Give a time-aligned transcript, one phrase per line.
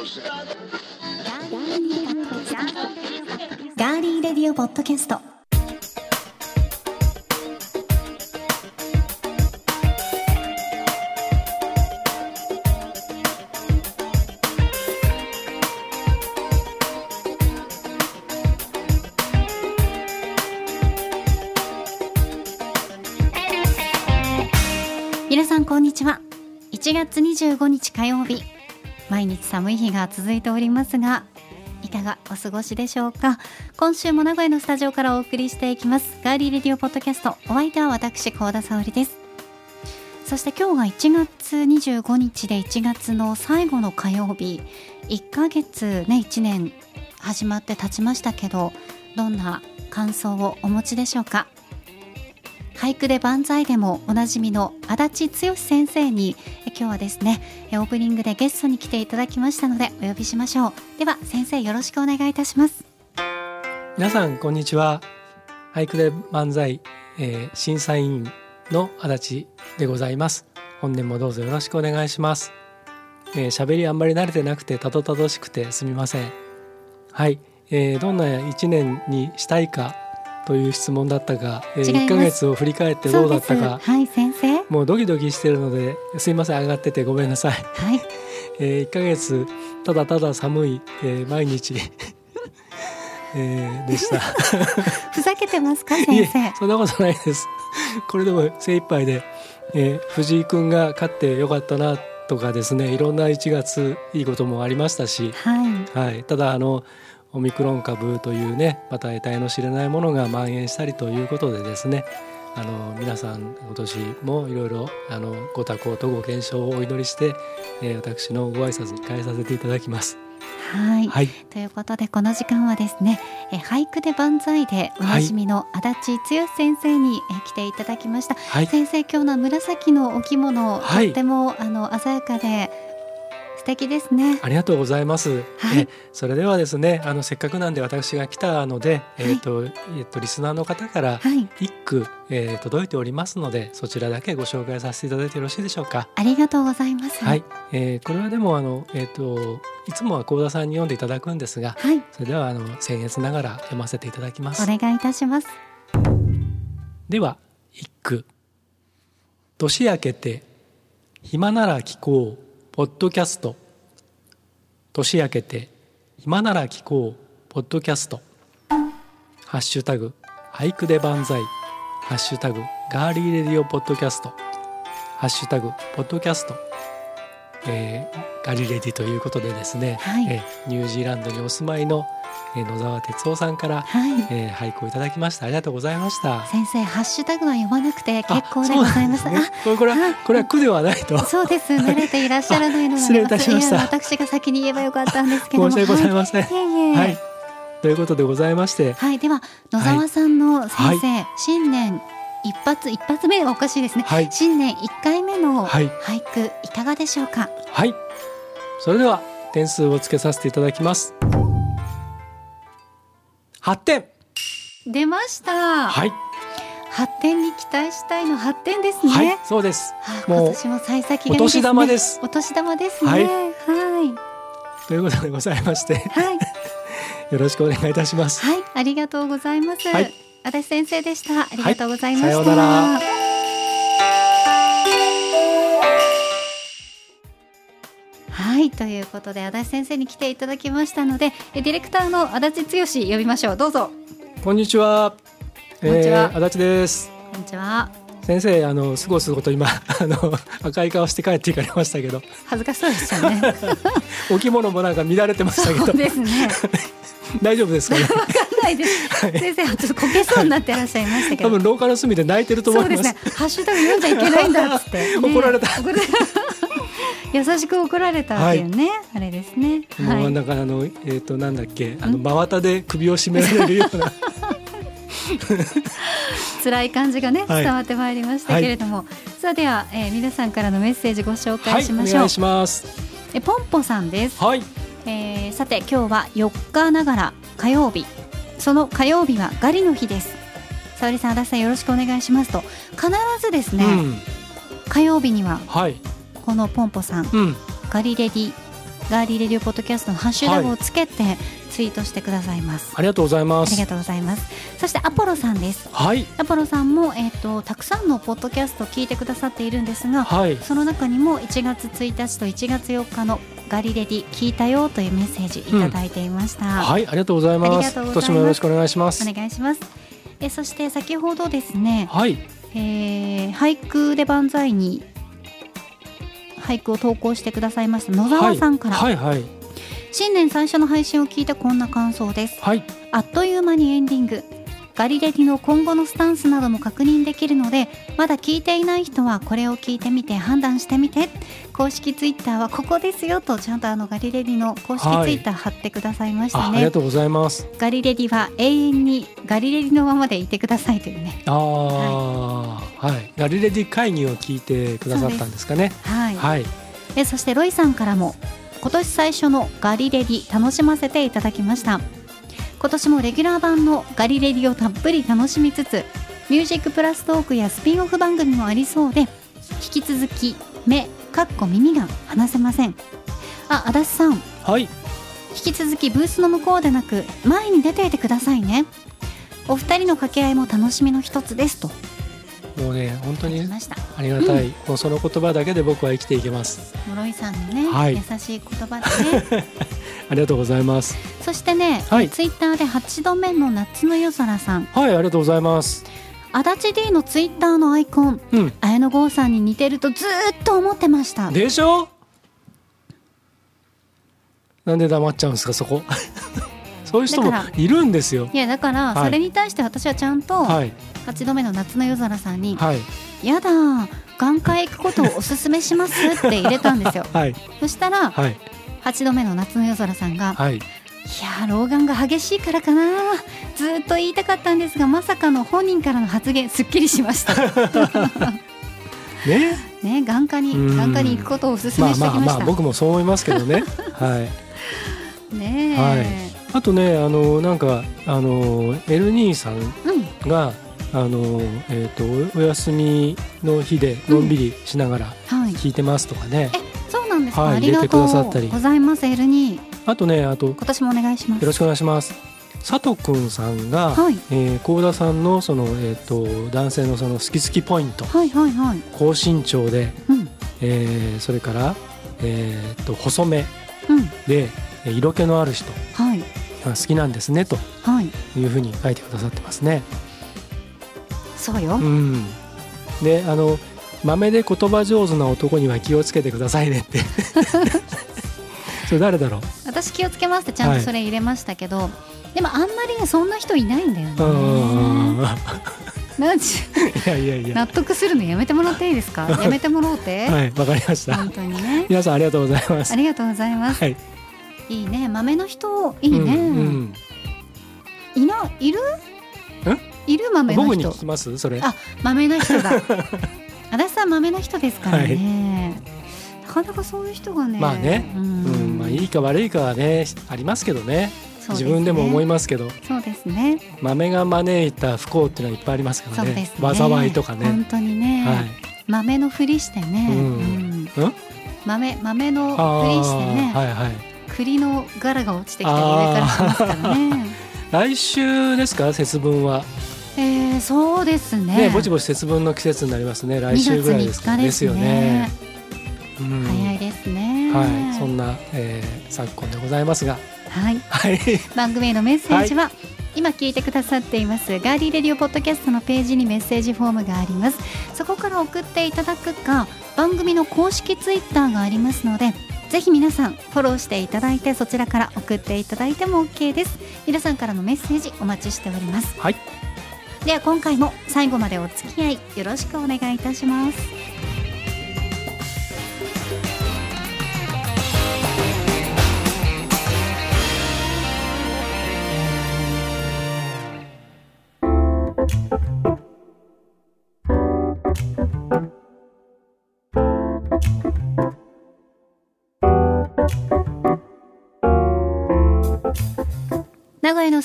[0.00, 5.20] ガーリーレディオポッドキャスト。
[25.28, 26.22] 皆さんこんにちは。
[26.72, 28.59] 1月25日火曜日。
[29.10, 31.24] 毎日寒い日が続いておりますが
[31.82, 33.38] いかがお過ごしでしょうか？
[33.76, 36.20] 今週も名古屋のスタジオからお送りしていきます。
[36.22, 39.18] ガーリーレディオポッドキャストお相手は私高田沙織です。
[40.26, 44.62] そして今日が1月25日で1月の最後の火曜日。
[45.08, 46.72] 1ヶ月ね1年
[47.18, 48.72] 始まって経ちましたけど
[49.16, 51.46] どんな感想をお持ちでしょうか？
[52.80, 56.34] 俳句で万歳でもおなじみの足立剛先生に
[56.64, 60.72] 今日はですねオープニングでゲストに来ていただきましたのでお呼びしましょう。
[60.98, 62.82] では先生よろしくお願いいたします。
[63.98, 65.02] 皆さんこんにちは。
[65.74, 66.80] 俳句で万歳、
[67.18, 68.32] えー、審査員
[68.70, 70.46] の足立でございます。
[70.80, 72.50] 本年もどうぞよろしくお願いします。
[73.34, 76.32] えー、喋りあんまり慣れてなくてたどたどしくてすみません。
[77.12, 79.94] はい、えー、どんな一年にしたいか
[80.46, 83.80] という質問だったが、えー、1ヶ月を振り返ってどうだったか。
[83.82, 84.62] はい先生。
[84.68, 88.00] もうドキドキしてるのですいません上がっててごめんなさい、はい。
[88.58, 89.46] えー、1ヶ月
[89.84, 91.74] ただただ寒い、えー、毎日
[93.34, 94.18] えー、でした。
[95.12, 96.52] ふざけてますか先生。
[96.58, 97.46] そんなことないです。
[98.08, 99.22] これでも精一杯で、
[99.74, 101.96] えー、藤井君が勝ってよかったな
[102.30, 106.84] とかですねいろんな1月いいこともありましたし、はい、はい、ただあの
[107.32, 112.04] オミクロン株というねまた得体の知れないものが蔓延したりということでですね
[112.56, 117.34] あの皆さん今年もいろいろあのご多幸とご健勝をお祈りして、
[117.82, 120.18] えー、私のご挨拶に変えさせていただきます。
[120.72, 123.20] はい、はい、ということでこの時間はですね
[123.52, 132.89] え俳句で万歳でおなじみの足立剛先生にえ来ていただきました、はい、先生今日の紫のお着物、はい、とってもあの鮮やかで素
[133.70, 134.40] 敵ですね。
[134.42, 141.20] ありがとうございます、はい、えそれではですねあのせっかくなんで私が来たので、はい、えっ、ー、とえっ、ー、とリスナーの方から
[141.60, 146.08] 一句、はい、えー、届いておりますのでそちらだけご紹介させていただいてよろしいでしょうか？
[146.16, 147.24] ありがとうございます。
[147.24, 154.62] はい、えー、これはでもあのえっ、ー、といつもは高田さんに読んでいただくんですが、はい、それではあの僭越ながら読ませていただきます。
[154.62, 155.46] お願いいたします。
[157.08, 157.36] では
[157.72, 158.24] 一句
[159.58, 160.42] 年明けて
[161.22, 163.56] 暇なら聞こうポッドキャスト
[165.00, 165.70] 年明けて
[166.26, 168.20] 今なら聞こうポッドキャスト。
[169.46, 170.12] ハッシュタグ
[170.52, 171.40] 俳句で万歳。
[172.02, 172.60] ハッシュタグ
[172.92, 174.28] ガーリーレディオポッドキャスト。
[175.16, 176.54] ハッシュタグポッドキャスト。
[177.66, 182.04] えー、ガリレディということでですね、はい、えー、ニュージーランドにお住まいの
[182.56, 185.46] えー、野沢哲夫さんから、はい、えー、俳句をいただきました。
[185.46, 186.46] ありがとうございました。
[186.46, 189.28] 先生ハッシュタグは読まなくて結構でございます。
[189.30, 191.18] ね、これこれはこれは苦ではないと。
[191.24, 191.72] そうです。
[191.78, 193.76] 慣れていらっしゃらないのが失礼いたしました。
[193.76, 197.18] 私が先に言えばよかったんですけど申し訳ございません、はい、はい、
[197.82, 198.94] ということでございまして。
[198.94, 199.18] はい。
[199.18, 202.00] では野沢さんの先生、はい、新年
[202.44, 205.90] 一発一発目はおかしいですね、はい、新年一回目の俳
[206.20, 207.48] 句いかがでしょうか？
[207.70, 207.94] はい。
[208.80, 209.20] それでは
[209.52, 211.12] 点数をつけさせていただきます
[213.60, 214.04] 発展。
[214.86, 215.88] 出ました。
[215.88, 216.12] はい。
[216.90, 222.18] 発展に期待したいの発展ですね、はい、そうです、はあ、今年も幸先ね、お年玉です。
[222.20, 223.10] お年玉ですね。
[223.10, 223.30] はい、は
[224.12, 225.94] い、ということでございまして。
[225.94, 226.38] はい。
[227.30, 228.44] よろしくお願いいたします。
[228.44, 231.42] はいありがとうございます、はい、足立先生でした。
[231.42, 233.19] ありがとうございました、はい、さようなら
[238.60, 243.56] はいということで足立先生に来ていただきましたのでディレクターの足立剛呼びましょう。
[243.56, 243.90] どうぞ。
[244.44, 245.14] こんにちは。
[245.80, 247.10] こんにちは、えー、足立です。
[247.32, 247.90] こんにちは。
[248.20, 249.66] 先生あのすごすごと今
[249.98, 252.20] あの赤い顔して帰っていかれましたけど。
[252.44, 253.54] 恥ずかしそうでしたね。
[254.30, 255.86] お着物もなんか乱れてましたけど。
[255.86, 256.50] そうですね。
[257.40, 258.02] 大丈夫ですかね？
[258.02, 258.18] わかん
[258.62, 259.24] ないです。
[259.24, 261.48] はい、先生はちょっとこけそうになってらっしゃいましたけど。
[261.48, 262.94] 多分廊下の隅で泣いてると思います。
[262.96, 263.32] そうですね。
[263.36, 265.66] ハッシュタグ読んじゃいけないんだっって、ね、怒られた。
[267.32, 269.82] 優しく怒られたっていうね、はい、あれですね。
[269.98, 274.12] もうなんかあのえっ、ー、となんだっけあの真綿で首を絞められるような。
[276.62, 279.06] 辛い感じがね伝わってまいりましたけれども、はい、
[279.40, 282.14] さあでは、えー、皆さんからのメッセージご紹介しましょう。
[282.16, 282.86] お願いします。
[283.32, 284.42] えポンポさんです。
[284.42, 284.62] はい。
[285.06, 288.04] えー、さて今日は4日ながら火曜日
[288.58, 290.34] その火曜日はガリの日です
[290.96, 292.60] 沙織さん足立さんよろしくお願いしますと
[292.90, 293.08] 必
[293.40, 294.18] ずですね、うん、
[294.88, 295.96] 火曜日には、はい、
[296.44, 297.56] このポンポさん、うん、
[297.90, 298.52] ガリレディ
[299.10, 301.36] ガーリーレディオポッドキャストのハッシュタグをつけて
[301.70, 303.72] ツイートしてくださいます、ありがとうございます。
[303.72, 304.78] ありがとうございます。
[304.78, 305.88] そしてアポロさんです。
[305.92, 306.26] はい。
[306.38, 310.56] アポロさんも、えー、とたくさんのポッドキャストを聞いてくださっているんですがはい。
[310.58, 317.06] その中にも1月1日と1月4日のガリレディ聞いたよというメッセージいただいていました、はい。
[317.06, 317.70] ありがとうございあます。
[317.70, 318.14] りがとうございます。
[318.14, 319.28] 今年もよろしくお願いします。
[319.28, 319.80] お願いします。
[320.40, 322.38] えそして先ほどですね、はい。
[322.74, 325.02] えー俳句で万歳に
[326.70, 329.42] 俳句を投稿してくださいました野沢さんから、はいはい。
[330.12, 332.62] 新年最初の配信を聞いてこんな感想です。
[332.62, 332.84] はい。
[333.10, 334.44] あっという間にエンディング
[335.00, 337.88] ガリレディの今後のスタンスなども確認できるので
[338.18, 341.30] まだ聞いていない人はこれを聞いてみて判断してみて。
[341.72, 347.66] 公式ツイッターはここですよとちゃんとあのガリレディの公式ツイッター貼ってくださいましたね、あありがとうございます。
[347.78, 351.42] ガリレディは永遠にガリレディのままでいてくださいというね。
[351.46, 355.90] ああはい、ガリレディ会議を聞いてくださったんですかね。
[356.02, 356.66] はい、はい。
[357.16, 358.34] えそしてロイさんからも
[358.82, 362.02] 今年最初のガリレディ楽しませていただきました
[362.80, 366.02] 今年もレギュラー版のガリレディをたっぷり楽しみつつ
[366.48, 370.56] ミュージックプラストークやスピンオフ番組もありそうで引き続き
[370.86, 372.94] 目かっこ耳が離せません。
[373.68, 374.42] あ足立さん。
[374.64, 374.82] はい。
[374.82, 374.88] 引
[375.56, 378.84] き続きブースの向こうでなく前に出ていてくださいね。
[379.68, 381.90] お二人の掛け合いも楽しみの一つですと
[382.76, 383.60] もうね本当に
[384.16, 386.94] ありがたい、 もうその言葉だけで僕は生きていけます。
[387.16, 388.14] ロイさんのね、はい。
[388.16, 389.66] 優しい言葉でね。
[390.30, 391.16] ありがとうございます。
[391.42, 392.28] そしてね、はい。
[392.28, 394.84] ツイッターで8度目の夏の夜空さん。
[394.92, 396.04] はいありがとうございます。
[396.52, 398.40] 足立 D のツイッターのアイコン。
[398.52, 398.72] うん。
[398.80, 401.50] 綾野剛さんに似てるとずーっと思ってました。
[401.50, 402.08] でしょ？
[404.84, 406.02] なんで黙っちゃうんですかそこ
[407.10, 408.48] そういう人もいるんですよ。
[408.52, 409.24] いやだからはい。
[409.26, 410.92] それに対して私はちゃんとはい。
[411.26, 412.98] 8度目の夏の夜空さんにはい
[413.46, 413.70] 「やだ
[414.38, 417.26] 眼科へ行くことをおすすめします」って入れたんですよ。
[417.32, 417.54] はい。
[417.80, 418.56] そしたらはい。
[419.04, 420.76] 8度目の夏の夜空さんがはい。
[420.76, 420.80] い
[421.42, 423.02] やー老眼が激しいからかな。
[423.76, 427.54] ずーっと言いたかったんですがまさかの本人からの発言すっきりしました。
[429.46, 429.78] ね。
[430.02, 430.96] ね眼科にうん。
[430.96, 433.84] 眼科に行くことをおすすまあめしてきました、まあまあ僕もそう思いますけどね。
[434.14, 435.56] はい。
[435.56, 440.48] ねえ、あとねあのなんかあの L 兄さんうん。
[440.48, 440.72] が
[441.12, 442.24] あのえっ、と
[442.58, 445.72] おお休みの日でのんびりしながらはい。
[445.72, 446.70] 聞いてますとかね、
[447.08, 448.66] そうなんですか、はいありがと入れてくださったり。
[448.68, 451.66] うございますエルニーあとねあとよ今年もお願いします。
[451.66, 452.32] ろしくお願いします。
[452.88, 454.38] 佐藤くんさんが、はい。
[454.50, 458.24] えー、高田さんのそのえっ、と男性のその好き好きポイント。
[458.24, 458.98] はいはいはい。
[459.18, 460.48] 高身長で、うん。
[460.80, 461.94] えーそれから
[462.42, 463.64] えっ、と細め
[464.08, 464.26] うん。
[464.46, 464.68] で
[465.04, 465.90] えー色気のある人。
[466.14, 466.38] はい。
[466.38, 466.39] が
[466.84, 468.30] 好きなんですねとはい。
[468.58, 470.02] いうふうに書いてくださってますね。
[471.56, 472.44] そうよ、うん、
[473.22, 473.78] であの
[474.24, 477.20] 豆で言葉上手な男には気をつけてくださいねって。
[479.08, 479.60] それ誰だろう？
[479.86, 482.10] 私気をつけますってちゃんとそれ入れましたけど、
[482.54, 485.48] でもあんまりねそんな人いないんだようんね
[486.38, 486.76] なんち
[487.26, 487.74] いやいやいや。
[487.74, 489.50] 納得するのやめてもらっていいですか？
[489.50, 491.36] やめてもらおうて、はいわかりました。
[491.36, 492.06] 本当にね。
[492.08, 493.12] 皆さんありがとうございます。
[493.12, 494.16] ありがとうございます、はい
[494.90, 495.28] いいね。
[495.28, 497.14] 豆の人いいね、うんうん。
[498.34, 498.98] いないる？
[500.26, 500.50] いる？
[500.52, 500.88] 豆の人。
[500.88, 501.56] 僕に聞きます？
[501.58, 501.80] それ。
[501.80, 501.94] あ
[502.24, 502.90] 豆の人だ。
[503.92, 505.94] 足立さん豆の人ですからね、
[506.66, 507.78] なかなかそういう人がね。
[507.78, 508.32] まあね。
[508.36, 508.64] うん。
[508.64, 508.98] うん。
[508.98, 511.30] まあいいか悪いかはねありますけどね。
[511.68, 512.90] 自分でも思いますけど。
[513.06, 513.78] そうですね。
[514.02, 516.54] 豆が招いた不幸っていうのはいっぱいありますからね。
[516.54, 516.68] ね。
[516.80, 517.66] 災いとかね。
[517.66, 518.66] 本当にね、はい。
[519.06, 520.36] 豆のふりしてね、うん。
[520.36, 521.08] うん。
[521.16, 521.32] うん？
[521.86, 523.78] 豆豆のあふりしてね、ー。
[523.78, 527.46] はいはい栗の柄が落ちてきたり上からしますからね。
[527.90, 529.84] 来週ですか節分は？
[530.36, 531.76] えー、そうですね。
[531.76, 533.60] ねぼちぼち節分の季節になりますね。
[533.60, 535.50] 来週ぐらいですか2月3日ですよね。
[536.40, 536.64] うん。
[536.64, 537.72] 早いですね。
[537.72, 540.38] はい、そんな、えー、昨今でございますが、
[540.68, 540.98] はい。
[541.08, 541.38] はい、
[541.76, 542.90] 番組へのメッセージは、
[543.36, 547.78] 今聞いてくださっていますガーリーレディオポッドキャストのページにメッセージフォームがあります。
[548.14, 552.52] そこから送っていただくか番組の公式ツイッターがありますので
[552.90, 556.98] ぜひ皆さんフォローしていただいてそちらから送っていただいても OK です。
[557.26, 559.40] 皆さんからのメッセージお待ちしております。
[559.40, 559.56] はい、
[560.44, 564.39] では今回も最後までお付き合いよろしくお願いいたします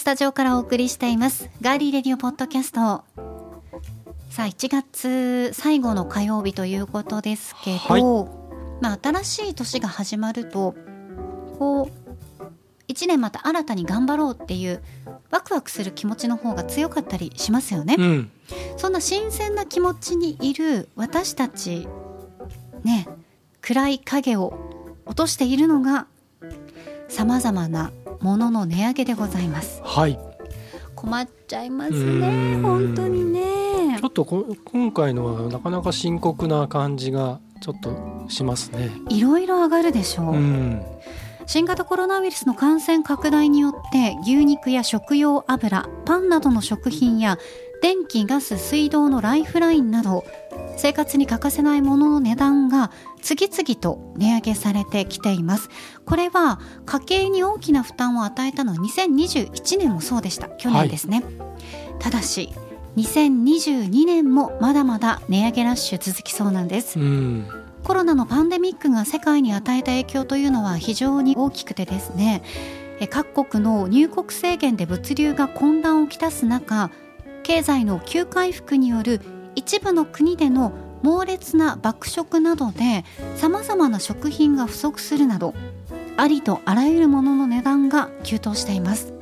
[0.06, 2.80] タジオからお送りしていますガーリーレディオポッドキャスト。
[4.30, 8.04] さあ1月最後の火曜日ということですけど、はい。
[8.82, 10.76] まあ、新しい年が始まると
[11.58, 11.90] こ
[12.40, 12.44] う
[12.88, 14.84] 1年また新たに頑張ろうっていう
[15.32, 18.32] ワクワクする気持ちの方が強かったりしますよね、うん。
[18.78, 21.88] そんな新鮮な気持ちにいる私たち
[22.84, 23.08] ね
[23.60, 24.54] 暗い影を
[25.08, 26.06] 落としているのが
[27.08, 27.92] さまざまな
[28.22, 29.82] ものの値上げでございます。
[29.84, 30.20] はい。
[30.96, 32.62] 困っちゃいますねん。
[32.62, 34.00] 本当にね。
[34.00, 38.90] ちょっとこ今回のはなかなか深刻な感じがちょっとしますね。
[39.10, 40.82] いろいろ上がるでしょう、うん。
[41.48, 47.38] 新型コロナウイルスの感染拡大によって牛肉や食用油パンなどの食品や
[47.82, 50.24] 電気ガス水道のライフラインなど
[50.78, 55.70] 生活に欠かせないものの値段が次々と値上げされてきています。
[56.06, 60.50] これは家計に大きな負担を与えたのは2021年もそうでした。
[60.50, 61.24] 去年ですね、
[62.00, 62.54] ただし
[62.98, 67.00] 2022年もまだまだ値上げラッシュ続きそうなんです。
[67.00, 67.48] うん。
[67.84, 72.42] コロナのパンデミックが世界に与えた影響というのは非常に大きくてですね。
[73.00, 76.90] え各国の入国制限で物流が混乱をきたす中
[77.44, 79.20] 経済の急回復による
[79.56, 80.72] 一部の国での
[81.04, 85.54] 猛烈な爆食などでさまざまな食品が不足するなど
[86.18, 89.14] ありとあらゆるものの値段が急騰しています。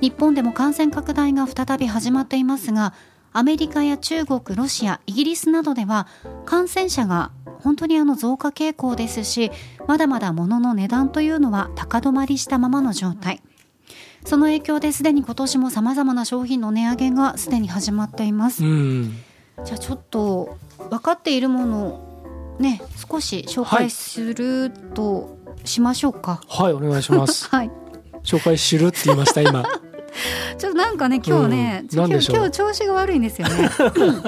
[0.00, 2.92] 日本でも感染拡大が再び始まっていますが
[3.32, 6.06] アメリカや中国ロシアイギリスなどでは
[6.44, 7.30] 感染者が
[7.62, 9.50] 本当にあの増加傾向ですし
[9.86, 13.40] まだまだ物の値段というのは高止まりしたままの状態。
[14.24, 18.64] その影響ですでに今年もさまざまな商品の値上げがすでに始まっています。
[18.64, 19.18] うん。
[19.64, 20.56] じゃあちょっと
[20.90, 26.40] 分かっているものをね少し紹介するとしましょうか。
[26.48, 27.48] はいお願いします。
[27.54, 27.70] はい、
[28.22, 29.64] 紹介するって言いました今。
[30.58, 31.98] ちょっとなんかね今日ね、うん。
[31.98, 34.22] 今日今日調子が悪いんですよね、う ん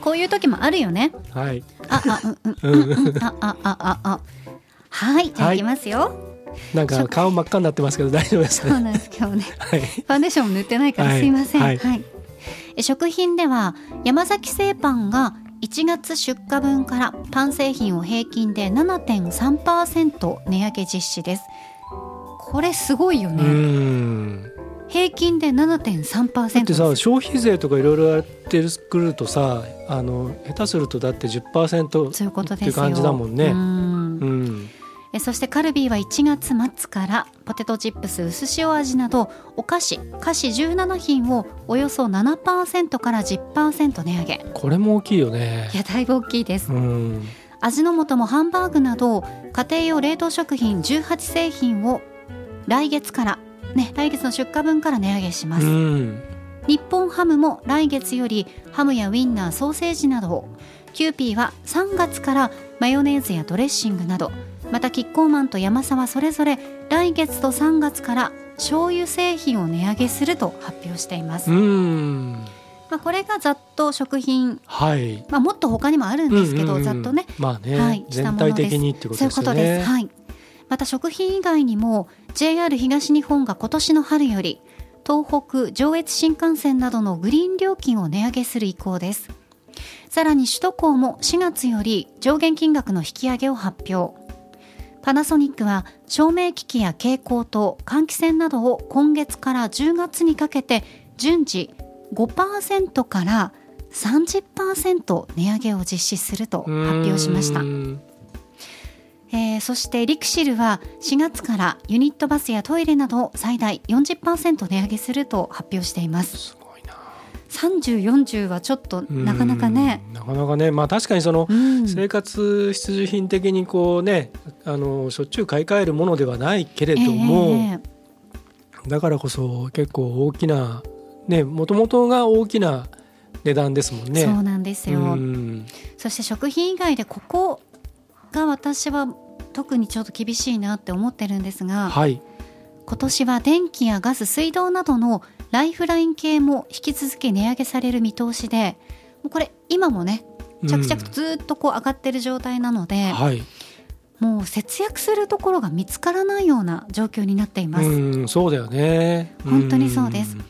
[0.00, 1.12] こういう時もあるよね。
[1.30, 1.64] はい。
[1.88, 4.20] ああうんうんうんうんあああああ。
[4.90, 5.56] はいじゃあはい。
[5.56, 6.33] いきますよ、
[6.74, 8.70] なんか顔真っ赤になってますけど大丈夫ですね。
[8.70, 9.44] そうなんです今日ね。
[9.58, 9.80] はい。
[9.80, 11.20] ファンデーションも塗ってないからはい。
[11.20, 11.60] すいません。
[11.60, 11.66] は。
[11.66, 11.76] はい。
[11.76, 12.04] い
[12.76, 21.42] え食品では山崎製パンが1月出荷分からパン製品を平均で7.3%値上げ実施です。
[22.38, 23.42] これすごいようね。
[23.42, 24.50] ん。
[24.88, 32.70] 平均で7.3%だってさ消費税とかいろいろやってくるとさあの下手するとだって10%そういうことですよ。
[32.72, 33.46] っていう感じだもんね。
[33.46, 33.58] うん。
[33.58, 34.70] うん
[35.14, 44.44] えそしてカルビーは1月末からポテトチップス薄塩味などお菓子菓子17品をおよそ7%から10%値上げ。
[44.52, 45.70] これも大きいよね。
[45.72, 46.72] いやだいぶ大きいです。
[46.72, 47.22] うん。
[47.60, 52.00] 味の素もハンバーグなど家庭用冷凍食品18製品を
[52.66, 53.38] 来月から
[53.76, 56.22] ね来月の出荷分から値上げしまうす、ん。
[56.66, 60.48] 日本ハムも来月よりハムやウインナーソーセージなどを
[60.92, 64.32] キューピーは3月からマヨネーズやドレッシングなど
[64.74, 66.58] またキッコーマンとヤマサはそれぞれ
[66.90, 72.32] 来月と3月から醤油製品を値上げすると発表しています、うん
[72.90, 79.88] まあ、これがざっと食品、はいまあ、もっと他にもあるんですけど、うんうんうんざっとねまあね、はい全体的にってことそういうことです。
[79.88, 80.10] はい。
[80.68, 84.60] また食品以外にも JR 東日本が今年の春より
[85.06, 89.30] 東北上越新幹線などのグリーン料金を値上げする意向です。
[90.08, 94.23] さらに首都高も4月より上限金額の引き上げを発表。
[95.04, 100.82] パナソニックは照明機器や蛍光灯、換気扇などを今月から10月にかけて
[101.18, 101.74] 順次
[102.14, 103.52] 5%から
[103.92, 107.64] 30%値上げを実施すると発表しましたう。
[107.64, 108.00] ん
[109.30, 116.56] えーそしてリクシルは4月からユニットバスやトイレなどを最大40%値上げすると発表しています
[117.54, 120.02] 3040はちょっとなかなかね。
[120.08, 120.70] うんなかなかね。
[120.70, 121.88] まあ確かにそのうん。
[121.88, 124.30] 生活必需品的にこうね
[124.64, 127.94] あのしょっちゅう買い替えるものではないけれども、ええ
[128.88, 130.82] だからこそ結構大きな
[131.26, 132.86] ねもともとが大きな
[133.44, 134.22] 値段ですもんね。
[134.22, 135.66] そうなんですよ、うん。
[135.96, 137.60] そして食品以外でここ
[138.32, 139.08] が私は
[139.52, 142.20] 特にちょっと厳しいなって思ってるんですがはい。
[142.86, 145.22] 今年は電気やガス水道などの
[145.54, 148.76] ライフライン系も引き続き値上げされる見通しで
[149.30, 150.24] これ今もね
[150.66, 153.40] 着々とずっとこう上がってる状態なので、はい、
[154.18, 159.36] もう節約するところが見つからないような状況になっています、うんそうだよね。
[159.44, 160.34] 本当にそうです。
[160.34, 160.44] ん。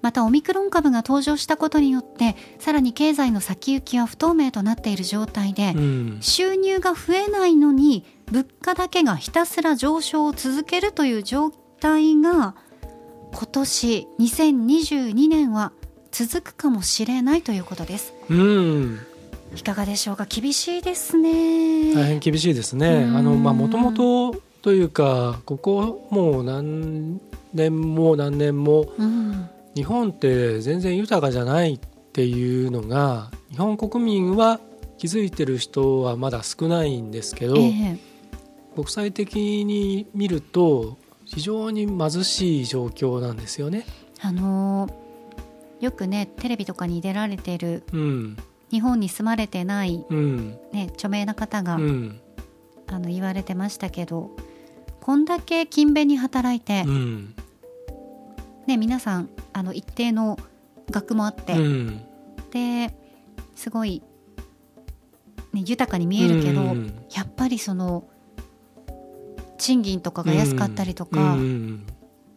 [0.00, 6.18] またオミクロン株が登場したことによってさらに経済の先行きは不透明となっている状態で、うん。
[6.20, 12.56] 収入が増えないのに物価だけがひたすら上昇を続けるという状態が
[13.32, 15.72] 今年2022年は
[16.10, 18.14] 続くかもしれないということです。
[18.28, 18.98] うん。
[19.56, 20.26] いかがでしょうか？
[20.26, 23.06] 厳しいですね、大変厳しいですね。
[23.08, 23.16] うん。
[23.16, 27.20] あのまあもともとというかここもう何
[27.52, 29.48] 年も何年もうん。
[29.74, 31.78] 日本って全然豊かじゃないっ
[32.12, 34.60] ていうのが日本国民は
[34.98, 37.98] 気づいてる人はまだ少ないんですけど、ええ。
[38.74, 40.98] 国際的に見ると
[41.34, 43.84] 非常に貧しい状況なんですよね。
[44.20, 45.02] あのー
[45.82, 48.36] よくねテレビとかに出られているうん、
[48.70, 52.20] 日本に住まれてない、うん、ね、著名な方が、うん、
[52.86, 54.30] あの言われてましたけど
[55.00, 57.34] こんだけ勤勉に働いて、うん、
[58.68, 60.38] ね、皆さんあの一定の
[60.88, 62.02] 額もあって、うん、
[62.52, 62.94] で
[63.56, 64.04] すごい、
[65.52, 67.04] ね、豊かに見えるけど、うん。
[67.12, 68.04] やっぱりその
[69.62, 71.86] 賃金とかが安かったりとか、うん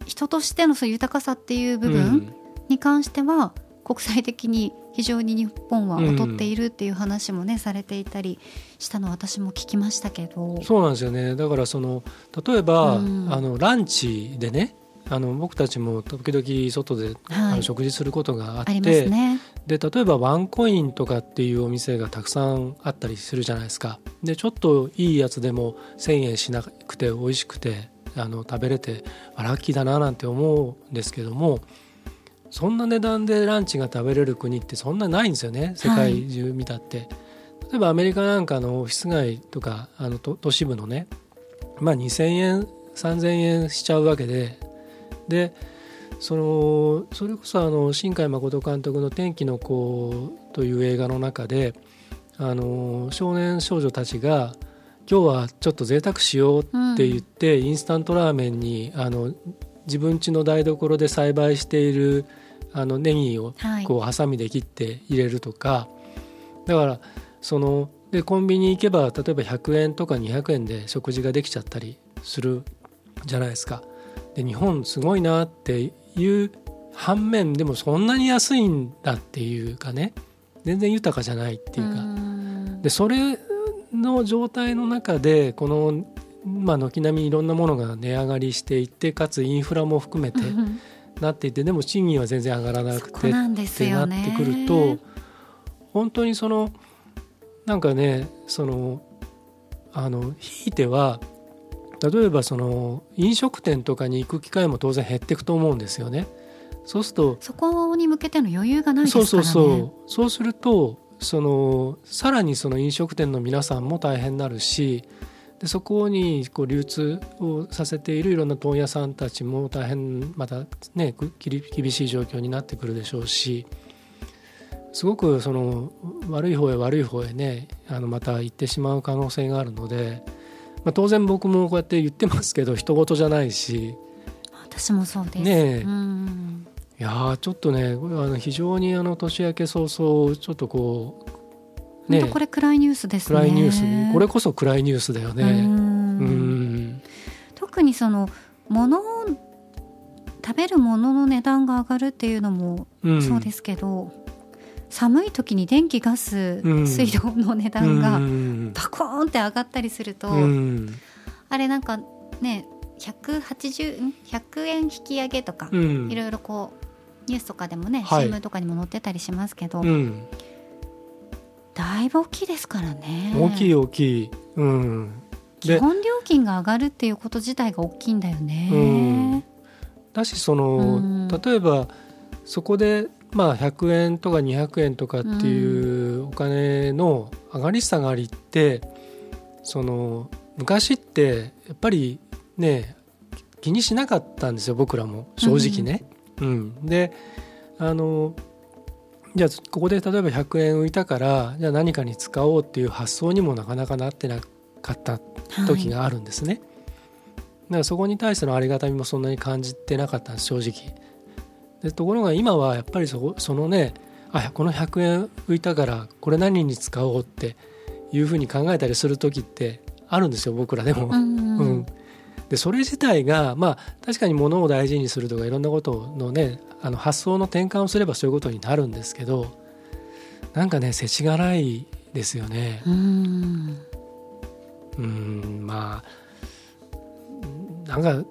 [0.06, 2.34] 人としてのそういう豊かさっていう部う分ん。
[2.70, 3.54] に関しては、
[3.84, 8.38] 国際的に非常に日本は劣っているっていう話もね、されていたり
[8.78, 10.62] したのを私も聞きましたけど。
[10.62, 11.36] そうなんですよね。
[11.36, 12.04] だからその
[12.46, 13.34] 例えば、うん。
[13.34, 14.76] あのランチでね
[15.10, 17.56] あの僕たちも時々外で、あはい。
[17.58, 19.40] の食事することがあってありますね。
[19.68, 24.00] で例えばワンコインとかっていうお店がたくさんあったりするじゃないですか。
[24.24, 29.04] でちょっといいやつでも1,000円しなくて美味しくてあの食べれて
[29.36, 31.60] あラッキーだななんて思うんですけども
[32.52, 35.74] そんな値段でランチが食べれる国ってそんなないんですよね。
[35.76, 37.10] 世界中見たって、
[37.70, 41.08] 例えばアメリカなんかのオフィス街とかあの都都市部のね
[41.82, 44.58] まあ2,000円3,000円しちゃうわけで
[45.28, 45.54] で
[46.20, 51.74] そのそれこそあの新海誠監督の「天気の子」という映画の中で
[52.38, 54.56] あの少年少女たちが
[55.10, 59.34] 今日はちょっと贅沢しようって言って、インスタントラーメンにあの
[59.86, 62.26] 自分家の台所で栽培している
[62.74, 63.84] あのネギをはい。
[63.84, 65.88] こうハサミで切って入れるとか、
[66.66, 67.00] だから
[67.40, 72.64] そのでコンビニ行けば例えば100円とか200円で食事ができちゃったりする
[73.26, 73.84] じゃないですか。
[74.34, 76.52] で日本すごいなっていう
[76.94, 80.14] 反面でもそんなに安いんだっていうかね。
[80.64, 82.82] 全然豊かじゃないっていうか、ん。
[82.82, 83.38] でそれ
[83.94, 86.06] の状態の中でこの、
[86.44, 90.80] まあ、軒並みいろんなものが値上がりしていってかつインフラも含めてうん。
[91.22, 94.10] なっていてでも賃金は全然上がらなそくてこなんですってなっ。
[94.10, 94.98] てくると
[95.94, 96.74] 本当にその
[97.66, 99.02] なんかねその
[99.94, 101.22] あのひいては
[102.02, 106.28] 例えばその飲食店とかに行く機会も当然減っていくと思うんですよね。
[106.86, 109.28] そうするとそこに向けての余裕がないですからね。
[109.32, 115.04] そうそうそうそうするとそのさらにその飲食店の皆さんも大変になるし
[115.60, 123.66] でそこにこう流通をさせているいろんな問屋さんたちも大変またね厳しい状況になってくるでしょうし
[124.92, 125.92] すごくその
[126.30, 130.24] 悪い方へ悪い方へねあのまた行ってしまう可能性があるので、
[130.86, 133.96] まあ、当然僕もこうやって言ってますけど人事じゃないし。
[134.64, 135.40] 私もそうです。
[135.40, 135.82] ねえ。
[135.82, 136.68] うん。
[137.00, 141.32] いやーちょっとねこれはあの非常にあの年明け早々ちょっとこう
[142.08, 143.40] 本当これ暗いニュースですね。
[143.40, 143.72] 暗いニュー
[144.10, 144.14] ス。
[144.14, 145.44] これこそ暗いニュースだようね。
[145.66, 145.72] ん。
[145.72, 147.02] うん。
[147.56, 148.30] 特にその
[148.70, 149.04] 物を
[150.46, 153.22] 食べるものの値段が上がるっていうのもうん。
[153.24, 154.12] そうですけど、
[154.90, 156.88] 寒い時に電気ガス、うん。
[156.88, 158.74] 水道の値段うがん。
[158.74, 160.96] バコーンって上がったりすると、うん。
[161.50, 162.00] あれなんか
[162.42, 162.66] ね
[163.00, 166.12] 180ん？100円引き上げとか、うん。
[166.12, 166.74] いろいろこ
[167.28, 168.26] うニュースとかでもね、はい。
[168.26, 170.28] CM とかにも載ってたりしますけど、うん。
[171.74, 173.34] だいぶ大きいですからね。
[173.38, 174.32] 大きい大きい。
[174.56, 175.22] うん。
[175.60, 179.44] で基本料金が上がるっていうこと自体が大きいんだよね、うん。
[180.14, 181.28] だしその、うん。
[181.28, 181.88] 例えば
[182.46, 188.82] そこでまあ100円とか200円とかっていうお金の上がり下がりって
[189.62, 192.20] その昔ってやっぱり
[192.58, 192.96] ね
[193.60, 195.28] 気にしなかったんですよ僕らも。
[195.38, 196.06] 正直ね。
[196.40, 197.12] うんで
[197.78, 198.36] あの
[199.36, 204.40] じゃあここで例えば100円浮いたからじゃあ何かに使おうっていう発想にもなかなかなってな
[204.82, 205.20] かった
[205.68, 206.62] 時があるんですね。
[207.36, 210.96] だからそこに対してのありがたみもそんなに感じてなかったんです正直
[211.86, 213.94] でところが今はやっぱりそこそのね
[214.32, 217.56] あこの100円浮いたからこれ何に使おうって
[218.12, 221.08] いうふうに考えたりする時ってあるんですよ僕らでも。
[221.08, 221.86] うんうん
[222.50, 229.60] でそれ自体がまあ確かに物を大事にするとかいろんなことのねあの発想の転換をすればそういうことになるんですけど
[230.54, 232.84] なんかね世知辛いですよね。
[232.86, 233.78] うん
[235.00, 236.04] うんま
[237.88, 238.24] あなんか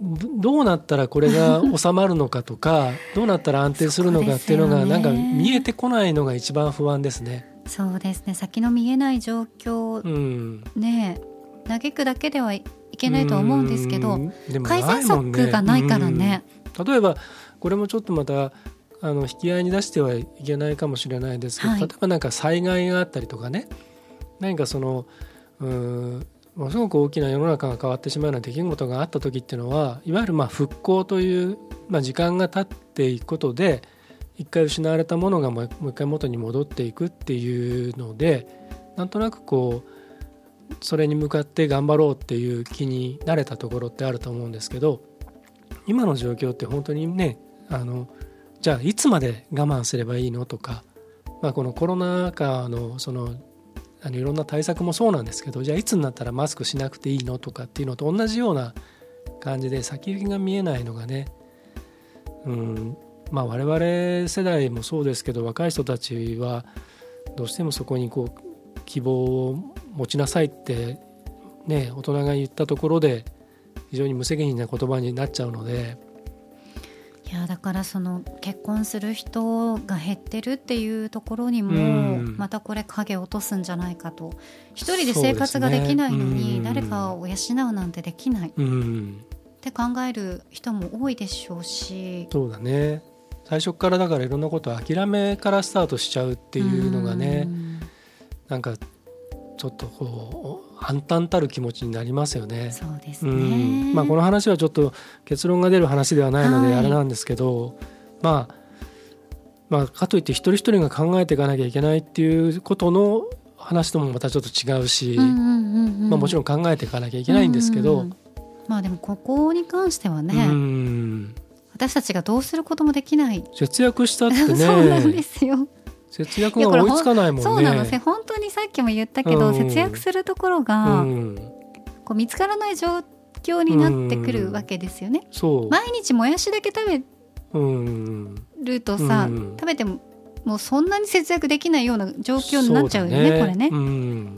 [0.00, 7.48] どどうなったらこれが収まるのかとか どうなったら安定するのかっていうのがなんか見えてこないのが一番不安ですね。
[7.66, 8.34] そうですね。
[8.34, 11.20] 先の見えない状況うん、ね
[11.66, 12.64] 嘆くだけではい
[12.96, 14.32] けないとは思うんですけどうん。
[14.48, 16.44] でも改善策がないからね。
[16.78, 16.84] うん。
[16.84, 17.16] 例えば
[17.60, 18.52] これもちょっとまた
[19.00, 21.80] あの引き合いに出してはいけないかもしれないですけど、はい。
[21.80, 23.68] 例えばなんか災害があったりとかね。
[24.40, 25.06] 何かその
[25.60, 26.26] うん
[26.58, 31.56] ものすごく大きな世の中が変わってしまうような出来事があった時っていうのはいわゆるまあ復興という、
[31.88, 33.80] まあ、時間が経っていくことで
[34.36, 38.48] 一回失われたものがもう一回元に戻っていくっていうので
[38.96, 45.00] なんとなくこうそれに向かって頑張ろうっていう気になれたところってあると思うんですけど
[45.86, 48.08] 今の状況って本当にねあの
[48.60, 50.82] じゃあいつまで我慢すればいいのとか、
[51.40, 53.36] まあ、このコロナ禍のその
[54.02, 58.74] あのいろんな対策もそうなんですけどじゃあいつになったらマスクしなくていいのとかっていうのと同じような
[59.40, 61.26] 感じで先行きが見えないのがね、
[62.44, 62.96] うん
[63.30, 66.64] まあ、我々世代もそうですけど若い人たちは
[67.36, 70.98] どうしてもそこにこう希望を持ちなさいって、
[71.66, 73.24] ね、大人が言ったところで
[73.90, 76.07] 非常に無責任な言葉になっちゃうので。
[77.30, 81.74] いやだからその結婚する人が減ってるっていうところにもう
[82.22, 82.36] ん。
[82.38, 84.32] またこれ影を落とすんじゃないかと。
[84.74, 87.34] 一人で生活ができないのに誰かを養
[87.68, 88.48] うなんてできない。
[88.48, 89.24] っうん。
[89.60, 92.28] て考える人も多いでしょうし。
[92.32, 93.02] そうだね。
[93.44, 97.80] 最初からだからいろんなことを諦めからスタートしちゃうっていうのがねうん。
[98.48, 98.74] なんか
[99.56, 102.70] ちょっとこう暗淡たる気持ちになりますよね。
[102.70, 103.94] そうですうねん。
[103.94, 104.92] まあ、この話はちょっと
[105.24, 106.70] 結論が出る話ではないのはい。
[106.70, 107.76] であれなんですけど、
[108.22, 108.54] まあ、
[109.68, 113.24] まあかといって一人一人が考えていかなきゃいけないっていうことの
[113.56, 118.16] 話ともまたちょっと違うし、まあ、もちろん考えていかなきゃいけないんですけど、うんうんうん。
[118.68, 121.34] まあでもここに関してはうね、ん。
[121.74, 125.68] 私たちがどうすることもできない、節約したって そうなんでねすよ
[126.18, 127.42] 節約が追いつかないもんね。
[127.42, 127.84] そうなの。
[127.84, 129.54] せ本当にさっきも言ったけど、うん。
[129.54, 131.36] 節約するところが、うん、
[132.04, 133.04] こう見つからない状
[133.42, 135.28] 況になってくるわけですよね。
[135.30, 137.02] そう、毎日もやしだけ食べ
[137.54, 139.56] うん、るとさ、うん。
[139.58, 140.00] 食べても
[140.44, 143.68] もうそんなに節約できないような状況になっちゃうよねそだこれね。
[143.70, 144.34] うん、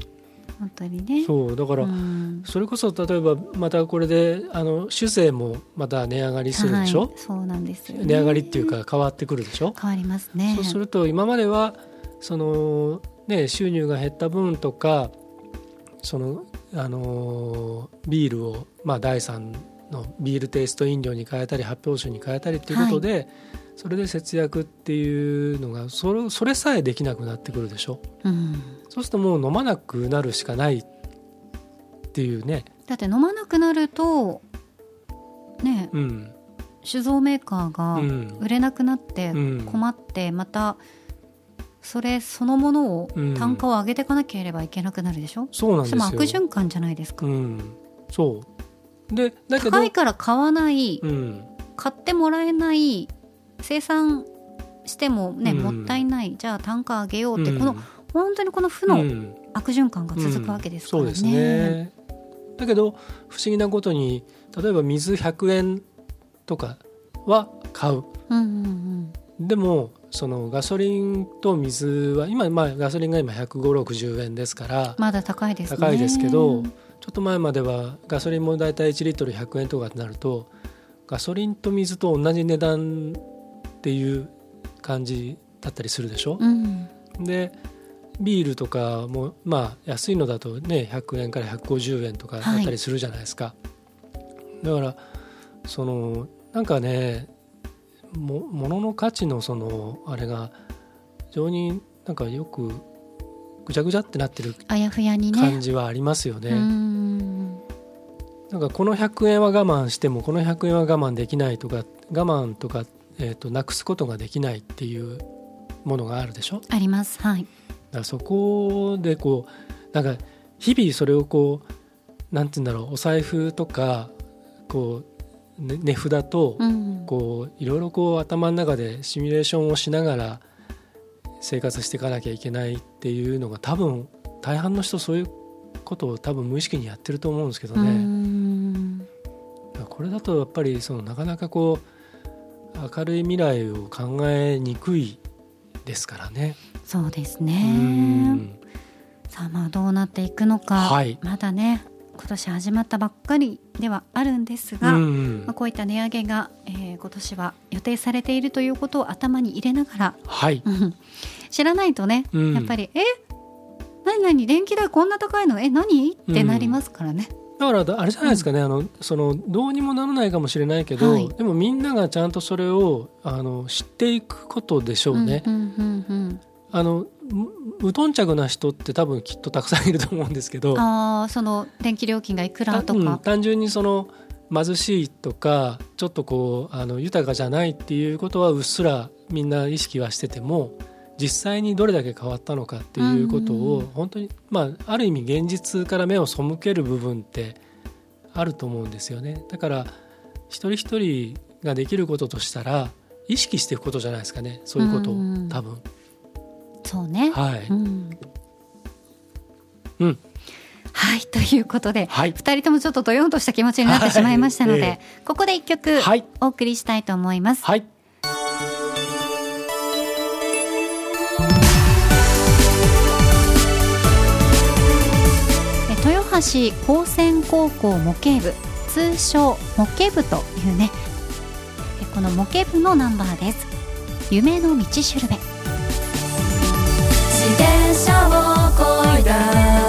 [0.60, 1.24] 本当にね。
[1.24, 2.42] そうだから、うん。
[2.44, 10.52] それこそ例えばまたこれであの酒税もまた値上がりするでしょ、はい、そうなんですよ、ね、値上がりっていうか変わってくるでしょ、変わりますね。
[10.56, 11.74] そうすると今までは
[12.20, 15.10] その、ね、収入が減った分とか
[16.02, 16.44] その、
[16.74, 19.54] あのービールを、まあ、第3
[19.90, 23.28] のビールテイスト飲料に変えたり発泡酒に変えたりっていうことで、
[23.80, 27.98] それで節約っていうのがそれそれさえできなくなってくるでしょ？
[28.24, 30.84] うん、そうするともう飲まなくなるしかないっ
[32.12, 34.42] ていうね、だって飲まなくなると
[35.62, 36.30] ねうん。
[36.84, 38.36] 酒造メーカーうがん。
[38.38, 39.62] 売れなくなってうん。
[39.64, 40.76] 困ってまた
[41.80, 43.34] それそのものをうん。
[43.34, 46.00] 単価を上げていかなければいけなくなるでしょ、そうなんですよ。
[46.02, 47.60] それも悪循環じゃないですか、うん、
[48.10, 48.42] そ
[49.10, 49.14] う。
[49.14, 51.44] でだけど高いから買わない、うん。
[51.76, 53.08] 買ってもらえない
[53.62, 54.24] 生産
[54.86, 55.58] してもね、うん。
[55.58, 57.58] もったいないじゃあ単価上げようって、うん。
[57.58, 57.76] この
[58.12, 59.34] 本当にこの負のうん。
[59.52, 61.08] 悪循環が続くわけですからね。
[61.08, 61.14] うん。
[61.16, 61.92] そうですね。
[62.56, 62.90] だけど
[63.28, 64.22] 不思議なことに
[64.56, 65.82] 例えば水100円
[66.46, 66.78] とか
[67.26, 68.04] は買う。
[68.28, 75.78] うんうんでもそのガソリンと水は今、まあ、ガソリンが今15060円ですからまだ高いですね。
[75.78, 76.70] 高いですけどちょ
[77.08, 80.50] っと前まではガソリンもだいたい1リットル100円とかってなると
[81.06, 83.14] ガソリンと水と同じ値段
[83.80, 84.28] っていう
[84.82, 86.88] 感じだったりするでしょ、うん、
[87.18, 87.50] で
[88.20, 93.54] ビールとかもまあ安いのだとね100円から150円とかだったりするじゃないですか、
[94.62, 94.96] だから
[95.64, 97.28] そのなんかね
[98.12, 100.50] も物の価値のそのあれが
[101.28, 102.72] 非常になんかよく
[103.64, 105.40] ぐちゃぐちゃってなってるあやふやにね。
[105.40, 106.50] 感じはありますよね。
[106.50, 107.60] うん。
[108.50, 112.84] なんかこの100円は我慢してもこの100円は我慢できないとか我慢とか、
[113.18, 115.18] えー、となくすことができないっていう
[115.84, 116.60] ものがあるでしょ？
[116.60, 117.20] だかあります。
[117.20, 117.46] はい。
[117.92, 120.22] らそこでこうなんか
[120.58, 124.10] 日々それをこうなんて言うんだろうお財布とか
[124.68, 125.02] こ
[125.58, 130.40] う、ね、値札とうん、こういろいろこう頭の中でシミュレーションをしながら
[131.40, 134.08] 生活していかなきゃいけないっていうのが多分
[134.42, 135.26] 大半の人そういう
[135.84, 139.06] ことを多分無意識にやってると思うんですけどうね。
[139.88, 141.99] これだとやっぱりそのなかなかこう
[142.74, 145.18] 明るい未来を考えにくい
[145.84, 146.56] ですからね。
[146.84, 147.72] そうですうね。
[147.72, 148.58] ん。
[149.28, 151.18] さあまあどうなっていくのか、はい。
[151.22, 151.84] まだね
[152.16, 155.44] 今年始まったばっかりではあるんですうが、ん。
[155.46, 160.94] まあ、こういった値上げが、えー今年は予定されているということを頭に入れながら、はい、うん。
[161.48, 162.54] 知らないとね、うん。
[162.54, 163.00] やっぱり「え？
[164.04, 164.46] 何何？
[164.46, 165.60] 電気代こんな高いの？
[165.60, 167.28] え何?」ってなりますからね。
[167.60, 171.28] だからあれじゃないですかね、あのそのどうにもならないかもしれないけど、はい。
[171.28, 175.42] でもみんながちゃんとそれをあの知っていくことでしょうね。
[175.46, 176.40] うんうんうん
[176.72, 180.72] あの無無頓着な人って多分きっとたくさんいると思うんですけど。
[180.72, 184.08] うん、ああその電気料金がいくらとうんか、単純にその
[184.52, 190.72] 貧しいとかちょっとこうあの豊かじゃないっていうことはうっすらみんな意識はしてても
[191.20, 193.62] 実際にどれだけ変わったのかっていうことうん。
[193.78, 197.56] を本当にまあある意味現実から目を背ける部分って
[198.32, 199.44] あると思うんですよね。
[199.48, 199.86] だから
[200.48, 202.90] 一人一人ができることとしたら
[203.28, 204.60] 意識していくことじゃないですかね。
[204.64, 205.80] そういうことをうん多分。
[206.84, 208.10] そうね、はい、うん。
[210.00, 210.18] うん。
[210.92, 212.32] はいということで、はい。
[212.32, 214.90] 二人ともちょっとドヨンとした気持ちになってしまいましたので、はい。
[214.90, 216.24] えここで一曲はい。
[216.40, 217.64] お送りしたいと思います。
[217.64, 217.80] はい。
[217.80, 217.99] え豊
[226.40, 228.52] 橋高専高校模型部
[228.88, 230.90] 通称模型部というね
[232.14, 233.66] この模型部のナンバーです。
[234.30, 235.36] 夢の道しるべ。
[235.36, 235.46] 自
[237.54, 238.32] 転車を
[238.76, 238.82] こ
[239.18, 239.79] いだ。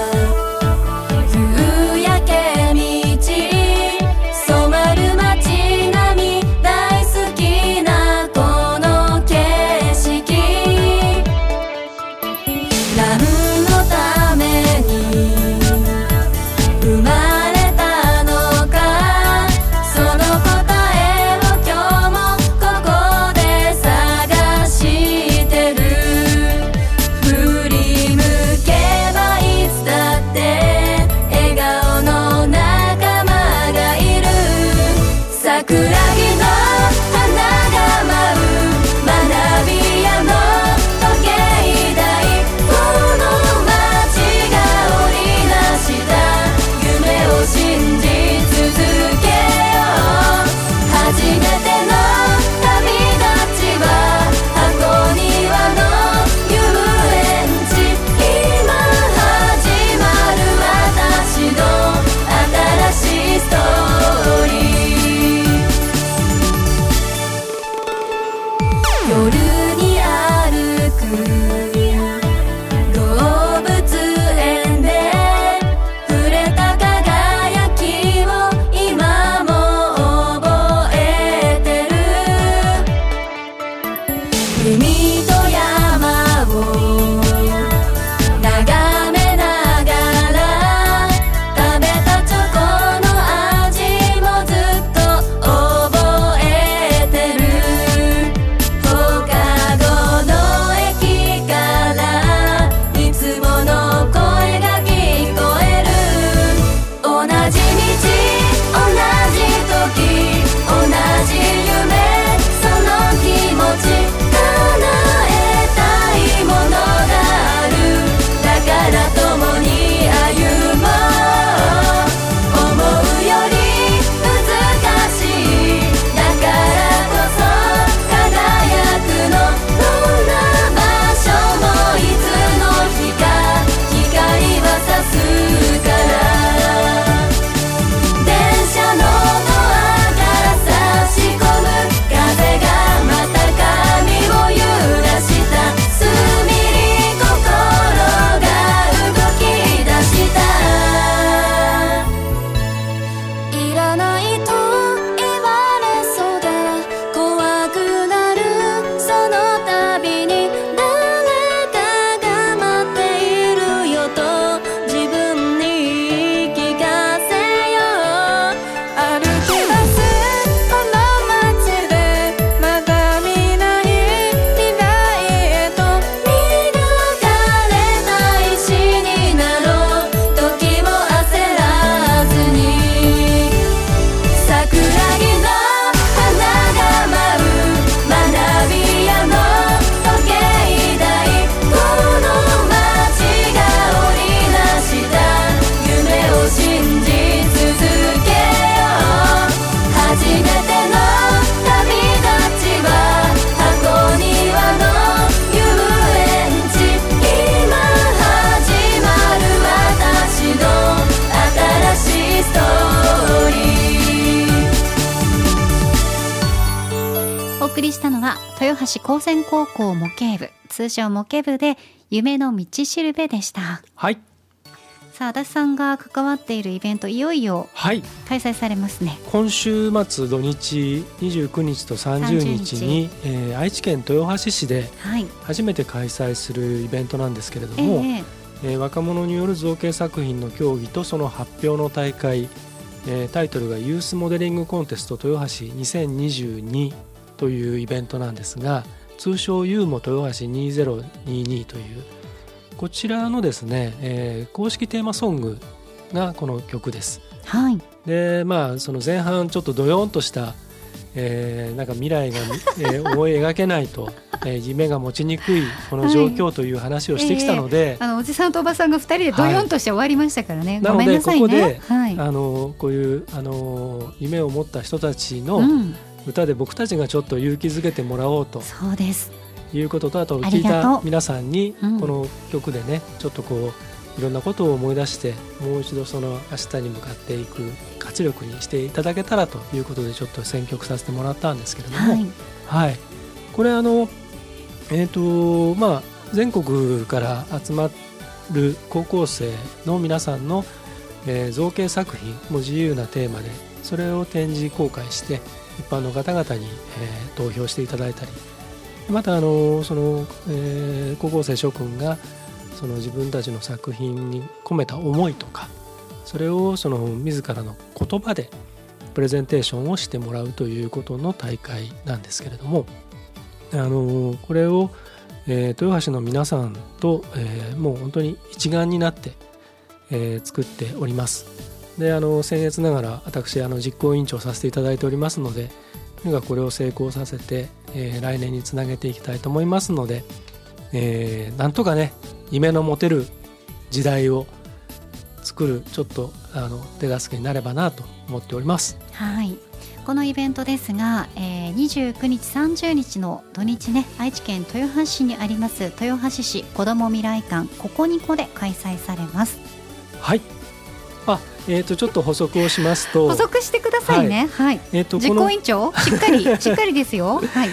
[218.94, 221.76] 橋高専高校模型部通称模型部で
[222.10, 223.82] 夢の道しるべでした。
[223.94, 224.18] はい。
[225.12, 228.02] さあ足立さんが関わっているイベントいよいよはい。
[228.28, 229.18] 開催されますね。
[229.30, 235.26] 今週末土日29日と30日にえー愛知県豊橋市ではい。
[235.44, 238.24] 初めて開催するイベントなんですけれどえも、え
[238.64, 238.68] え。
[238.74, 242.48] ー若者による造形作品の競技とその発表の大会、
[243.06, 246.92] えータイトルがユースモデリングコンテスト豊橋2022
[247.42, 248.84] というイベントなんですが
[249.18, 252.04] 通称ユーモ豊橋2022という
[252.76, 255.58] こちらのですね、えー公式テーマソング
[256.12, 257.20] がこの曲です。
[257.44, 257.80] はい。
[258.06, 260.54] でまあその前半ちょっとドヨーンとした、
[261.16, 262.38] えーなんか未来が、
[262.78, 264.12] えー思い描けないと、
[264.46, 271.40] えー夢が持ちにくいこの状況という話をしてきたので、あのおじさんとおばさんが二人でドヨンとして終わりましたからね、なのでごめんなさいね。
[271.40, 272.18] ここではい。
[272.18, 275.94] あのこういうあの夢を持った人たちのうん、
[276.26, 279.30] 歌で僕たちがちょっと勇気づけてもらおうとそうです。
[279.74, 282.00] いうこととあとあ聞いた皆さんにうん。
[282.00, 283.72] この曲でねちょっとこ
[284.16, 287.62] ういろんなことを思い出してもう一度その明日に向かっていく
[287.98, 292.26] 活力にしていただけたらということでちょっと選曲させてもらったんですけれども、はい。
[292.66, 292.96] はい、
[293.52, 294.08] これあの
[294.90, 297.90] えっ、とまあ全国から集ま
[298.52, 299.50] る高校生
[299.86, 300.64] の皆さんの、
[301.26, 303.50] えー造形作品も自由なテーマで
[303.82, 305.40] それを展示公開して
[305.78, 306.66] 一般の方々に、
[307.00, 308.32] え投票していただいたり
[309.08, 312.18] またあのその、え高校生諸君が
[312.74, 315.68] その自分たちの作品に込めた思いとか
[316.24, 318.50] それをその自らの言葉で
[319.14, 322.86] プレゼンテーションをしてもらうということの大会なんですけれども
[323.72, 324.90] あのこれを、
[325.46, 329.32] え豊橋の皆さんと、えもう本当に一丸になって、
[330.10, 331.71] え作っております。
[331.98, 335.70] であの僭越ながら私あの実行委員長させていただいておりますので
[336.22, 340.24] とにかくこれを成功させて、えー来年につなげていきたいと思いますので、
[340.92, 342.12] えーなんとかね
[342.50, 343.26] 夢の持てる
[343.90, 344.46] 時代を
[345.42, 348.98] 作るちょっとあの手助けになればなと思っております。
[349.12, 349.58] はい
[350.04, 359.60] このイベントですが、えー、29日30日の土日ね愛知県豊橋市にあります豊橋市子ども未来館ここにこで開催されます
[360.20, 360.40] はい。
[361.26, 364.48] あ、えっ、とちょっと補足をしますと、補足してくださいね。
[364.52, 367.42] はい、えっ、とこの実行委員長しっかり しっかりですよ。
[367.54, 367.70] はい。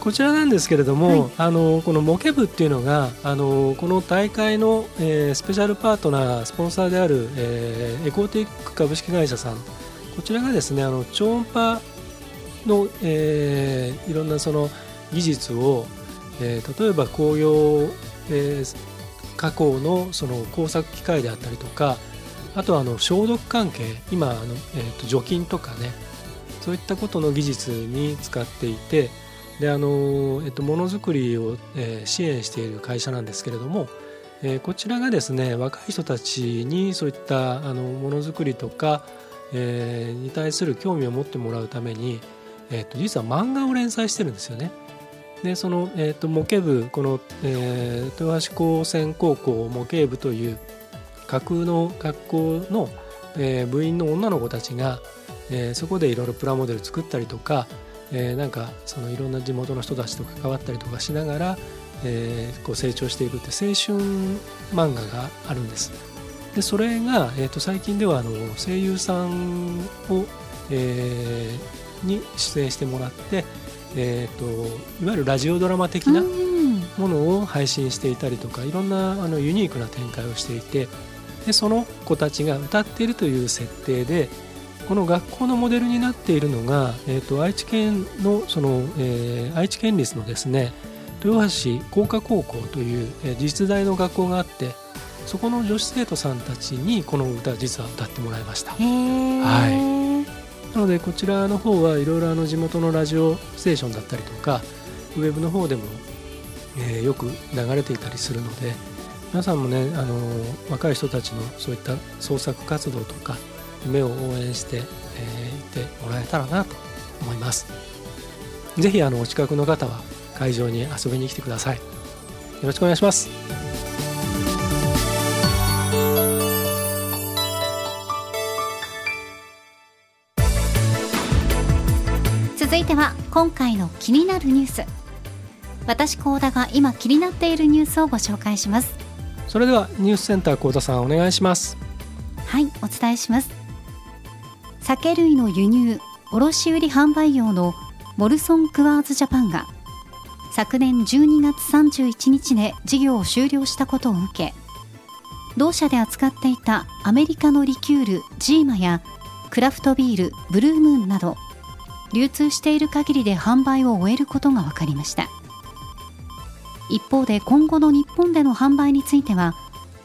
[0.00, 1.30] こちらなんですけれども、はい。
[1.38, 9.56] あのこのモケ部っていうのがあのこの大会の、えースペシャルパートナースポンサーである、えーエコーティック株式会社さん。
[10.16, 11.80] こちらがですねあの超音波
[12.66, 14.70] の、えーいろんなその
[15.12, 15.86] 技術を、
[16.40, 17.88] えー例えば紅葉、
[18.30, 18.76] えー
[19.36, 21.96] 加工のその工作機械であったりとか
[22.58, 25.92] あとはあの消毒関係今あの、えーと除菌とかね
[26.60, 29.10] そういったことの技術に使っていて
[29.60, 33.88] であの、えっと、ものづくりを、えー支援している会社なんですけれども、
[34.42, 39.04] えーこちらがですね若い人たちにそういったあのものづくりとか、
[39.54, 42.20] えーに対する興味を持ってもらうために、
[42.72, 44.72] えっと、実は漫画を連載してるんですよね。
[45.44, 50.58] でその、えっと模型部この、えー豊橋高専高校模型部という
[51.28, 52.88] 架空の学校の、
[53.36, 54.98] えー部員の女の子たちが、
[55.50, 57.68] えーそこでいろいろプラモデル作ったりとか、
[58.10, 61.58] えーなんかそのいろんな地元の人たちと関わったりとかしながら、
[62.04, 63.98] えーこう成長していくって青春
[64.72, 65.92] 漫画があるんです。
[66.56, 69.78] でそれが、えー、と最近ではあの声優さん
[70.10, 70.24] を、
[70.70, 73.44] えーに出演してもらって、
[73.96, 74.44] えー、と
[75.02, 80.88] いわゆるラジオドラマ的なうんものを配信していたりとかいろんなあのユニークな展開をしていて
[81.48, 84.28] でその子たちが歌っているという設定で
[84.86, 90.74] この学校のモデルになっているのが、えー、と愛知県のその、えー愛知県立のですね
[91.24, 94.72] 豊橋工科高校という、えー実大の学校があって
[95.24, 98.72] そこの女子生徒さんたちにこの歌実は歌ってもらいました。
[98.72, 98.76] は
[100.74, 104.60] なのでこちらの方はいろいろあの地元のラジオステーションだったりとか
[105.16, 105.84] ウェブの方でも、
[106.76, 108.74] えーよく流れていたりするので
[109.32, 110.18] 皆さんもねあの
[110.70, 113.36] 若い人たちのそういった創作活動とか
[113.86, 116.74] 夢を応援して、えーいてもらえたらなと
[117.20, 117.66] 思います。
[118.76, 120.00] ぜひあのお近くの方は
[120.34, 121.76] 会場に遊びに来てください。
[121.76, 121.82] よ
[122.62, 123.28] ろしくお願いします。
[132.56, 134.84] 続いては今回の気になるニュース。
[135.86, 139.07] 私高田が今気になっているニュースをご紹介します。
[139.48, 141.76] それではニュースセンター幸田さんお願いします。
[142.46, 143.50] はいお伝えします。
[144.80, 145.98] 酒類の輸入
[146.32, 147.74] 卸売販売業の
[148.16, 149.66] モルソン・クワーズ・ジャパンが
[150.52, 154.54] 昨年12月31日で事業を終了したことを受け
[155.56, 159.02] 同社で扱っていたアメリカのリキュールジーマや
[159.50, 161.36] クラフトビールブルームーンなど
[162.12, 165.28] 流通している限りで販売を終えることが分かりました。
[166.90, 169.54] 一方で今後の日本での販売については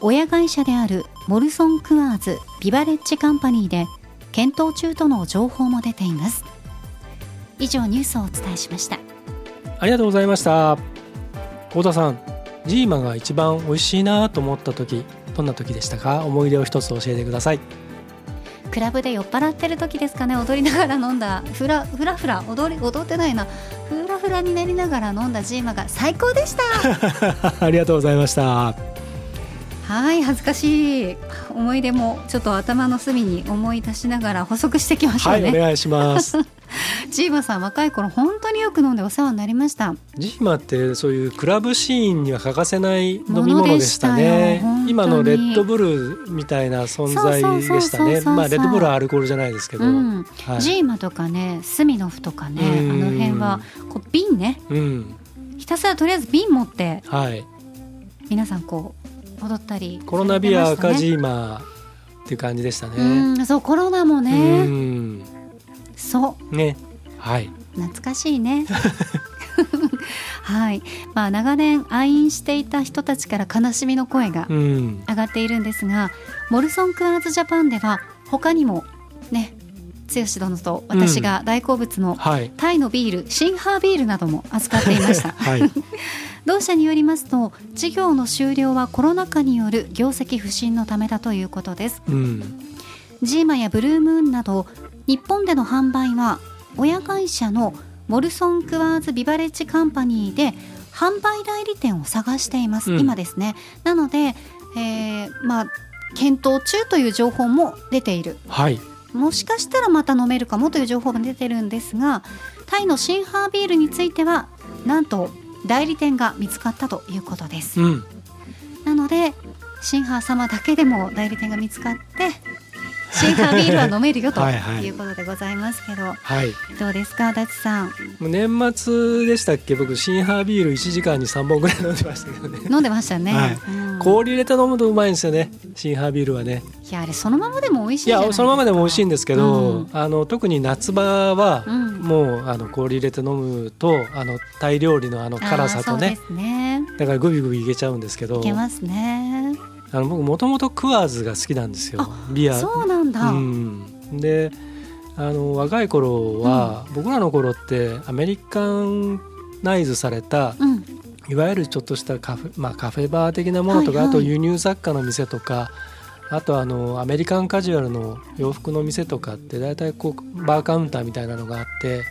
[0.00, 3.86] 親会社であるモルソン・クアーズ・ビバレッジカンパニーで
[4.32, 6.44] 検討中との情報も出ています。
[7.58, 8.98] 以上ニュースをお伝えしました。
[9.78, 10.76] ありがとうございました。
[11.70, 12.18] 太田さん
[12.66, 15.04] ジーマが一番美味しいなと思った時
[15.36, 16.24] どんな時でしたか？
[16.24, 17.60] 思い出を一つ教えてください。
[18.70, 20.36] クラブで酔っ払ってる時ですかね？
[20.36, 21.42] 踊りながら飲んだ。
[21.52, 23.46] フラフラフラ踊り踊ってないな
[24.24, 26.62] フラになりながら飲んだジーマが最高でした。
[27.60, 28.93] ありがとうございました。
[29.86, 31.16] はい恥ずかしい。
[31.50, 36.38] 思い出もちょっと頭の隅に思い出しながら補足してきましょうね、はいお願いします。
[37.10, 39.94] ジーマさん若い頃本当によく飲んでお世話になりました。
[40.16, 44.64] ジーマってそういうクラブシーンには欠かせない飲み物でしたね。
[44.88, 48.22] 今のレッドブルみたいな存在でしたね。
[48.22, 50.26] まあレッドブルはアルコールじゃないですけど、うん。
[50.46, 50.62] はい。
[50.62, 53.60] ジーマとかねスミノフとかねあうんの辺は
[53.90, 54.58] こう瓶ね。
[54.70, 55.14] うん。
[55.58, 57.44] ひたすらとりあえず瓶持ってはい。
[58.30, 59.03] 皆さんこう
[59.48, 61.62] 踊ったりコロナビア赤ジジーマ
[62.24, 62.94] っていう感じでしたね。
[62.96, 63.02] う
[63.42, 65.22] んそうコロナもうねん。
[65.96, 66.56] そう。
[66.56, 66.76] ね。
[67.18, 67.50] はい。
[67.74, 68.66] 懐かしいね。
[70.42, 70.82] はい。
[71.14, 75.04] まあ長年愛飲していた人たちから悲しみの声がうん。
[75.08, 76.10] 上がっているんですが
[76.50, 78.84] モルソン・クアーズ・ジャパンでは他にも
[79.30, 79.54] ね
[80.14, 82.50] 剛殿と私が大好物のはい。
[82.56, 85.30] タイのビールシンハービールなども扱っていました。
[85.36, 85.62] はい
[86.44, 92.02] 同社によりますと事業の終了はコロナ禍による業績不振のためだということです。
[92.08, 92.60] うん。
[93.22, 94.66] ジーマやブルームーンなど
[95.06, 96.40] 日本での販売は
[96.76, 97.72] 親会社の
[98.08, 100.52] モルソン・クワーズ・ビバレッジ・カンパニーで
[100.92, 103.00] 販売代理店を探しています、うん。
[103.00, 103.54] 今ですね。
[103.82, 104.34] なので、
[104.76, 105.66] えーまあ
[106.14, 108.38] 検討中という情報も出ている。
[108.48, 108.80] はい。
[109.12, 112.24] もしかしたらまた飲めるかもという情報も出てるんですが
[112.66, 114.48] タイのシンハービールについては
[114.84, 115.30] なんと
[115.66, 117.80] 代理店が見つかったということです。
[117.80, 118.04] うん。
[118.84, 119.32] なので
[119.82, 122.30] シンハー様だけでも代理店が見つかって
[123.12, 124.50] シンハービールは飲めるよと は
[124.82, 126.52] いうことでございますけどはい。
[126.78, 127.92] どうですかダチさん？
[128.20, 129.74] 年末でしたっけ？
[129.74, 132.58] 僕シンハービール1時間に3本ぐらい飲んでましたけどね。
[132.70, 133.58] 飲んでましたね、はい。
[133.68, 135.50] うん氷入れて飲むとうまいんですよね。
[135.74, 136.62] シンハービールはね。
[136.88, 139.88] いやあれそのままでも美味しいいやそのままでも美味しいんですけど、うん。
[139.92, 141.98] あの特に夏場は、うん。
[142.00, 146.18] もうあの氷入れて飲むとあのタイ料理のあの辛さとね。
[146.30, 146.82] ね。
[146.98, 148.40] だからグビグビいけちゃうんですけど。
[148.40, 149.56] いけますね。
[149.92, 152.02] あの僕もともとクワーズが好きなんですよ。
[152.02, 152.54] あビア。
[152.54, 154.50] そうなんだ、うん、で
[155.16, 159.20] あの若い頃は、僕らの頃ってアメリカン
[159.62, 160.73] ナイズされたうん
[161.28, 164.16] いわゆるちょっとしたカフェ,、まあ、カフェバー的なものとか、はいはい。
[164.16, 165.70] あと輸入雑貨の店とか
[166.30, 172.04] あとあのアメリカンカジュアルの洋服の店とかって大体こうバーカウンターみたいなのがあって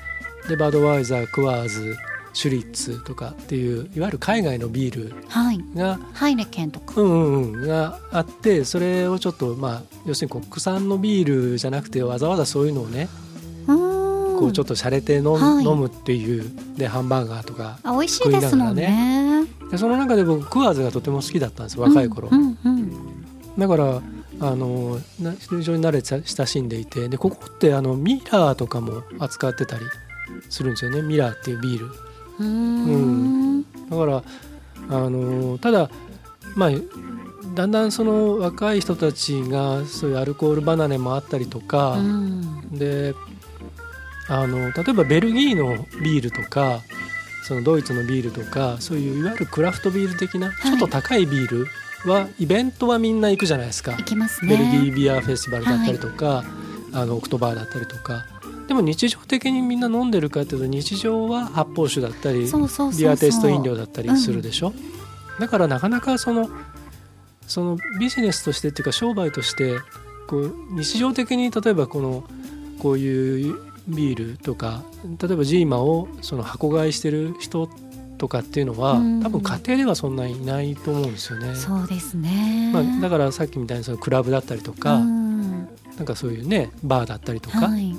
[0.48, 1.98] でバドワイザークワーズ
[2.34, 5.60] シュリッツとかっていういわゆる海外のビールはい。
[5.76, 7.00] がハイネケンとか。
[7.00, 13.08] うんうんうん、があってそれをちょっとまあ要するに国産のビールじゃなくてわざわざそういうのをね、
[14.44, 15.66] こうちょっと洒落て飲,、はい。
[15.66, 16.46] 飲むっていう
[16.78, 19.46] でハンバーガーとかあ美味しいですもんね。
[19.72, 22.30] でその中で僕クワーズがとても好きだったんです若い頃、
[23.58, 24.02] だから
[24.40, 29.86] あのな非常に慣れて親しんでいてでここってあのミラーとかも扱ってたり
[30.50, 31.02] するんですよね。
[31.02, 31.92] ミラーっていうビール。
[32.40, 33.64] うん。
[33.90, 34.24] だから
[34.90, 35.90] あのただ
[36.56, 36.70] まあ
[37.56, 42.78] だんだんその若い人たちがそういうアルコール離れもあったりとか、うん。
[42.78, 43.14] で
[44.34, 46.82] あの例えばベルギーのビールとか
[47.44, 51.68] そのドイツのビールとかそういういわゆるクラフトビール的なちょっと高いビール
[52.06, 53.96] は、イベントはみんな行くじゃないですか。
[54.46, 54.50] ね。
[54.50, 56.44] ベルギービアフェスティバルだったりとか、
[56.92, 58.26] あのオクトバーだったりとか。
[58.68, 62.50] でも日常的にみんな飲んでるかっていうと日常は発泡酒だったり
[62.98, 64.74] ビアテイスト飲料だったりするでしょ、
[65.40, 66.50] だからなかなかその
[67.46, 69.78] そのビジネスとしてっていうか商売として
[70.28, 72.24] こう日常的に例えばこの
[72.80, 74.84] こういうビールとか
[75.22, 77.70] 例えばジーマをその箱買いしてる人
[78.18, 79.22] とかっていうのは、うん。
[79.22, 81.56] 多分家庭ではそんなにいないと思うんですよね。
[81.56, 82.72] そうですね。
[82.74, 85.68] まあ、だからさっきみたいにそのクラブだったりとか、うん。
[85.98, 87.94] なんかそういうねバーだったりとか、はい。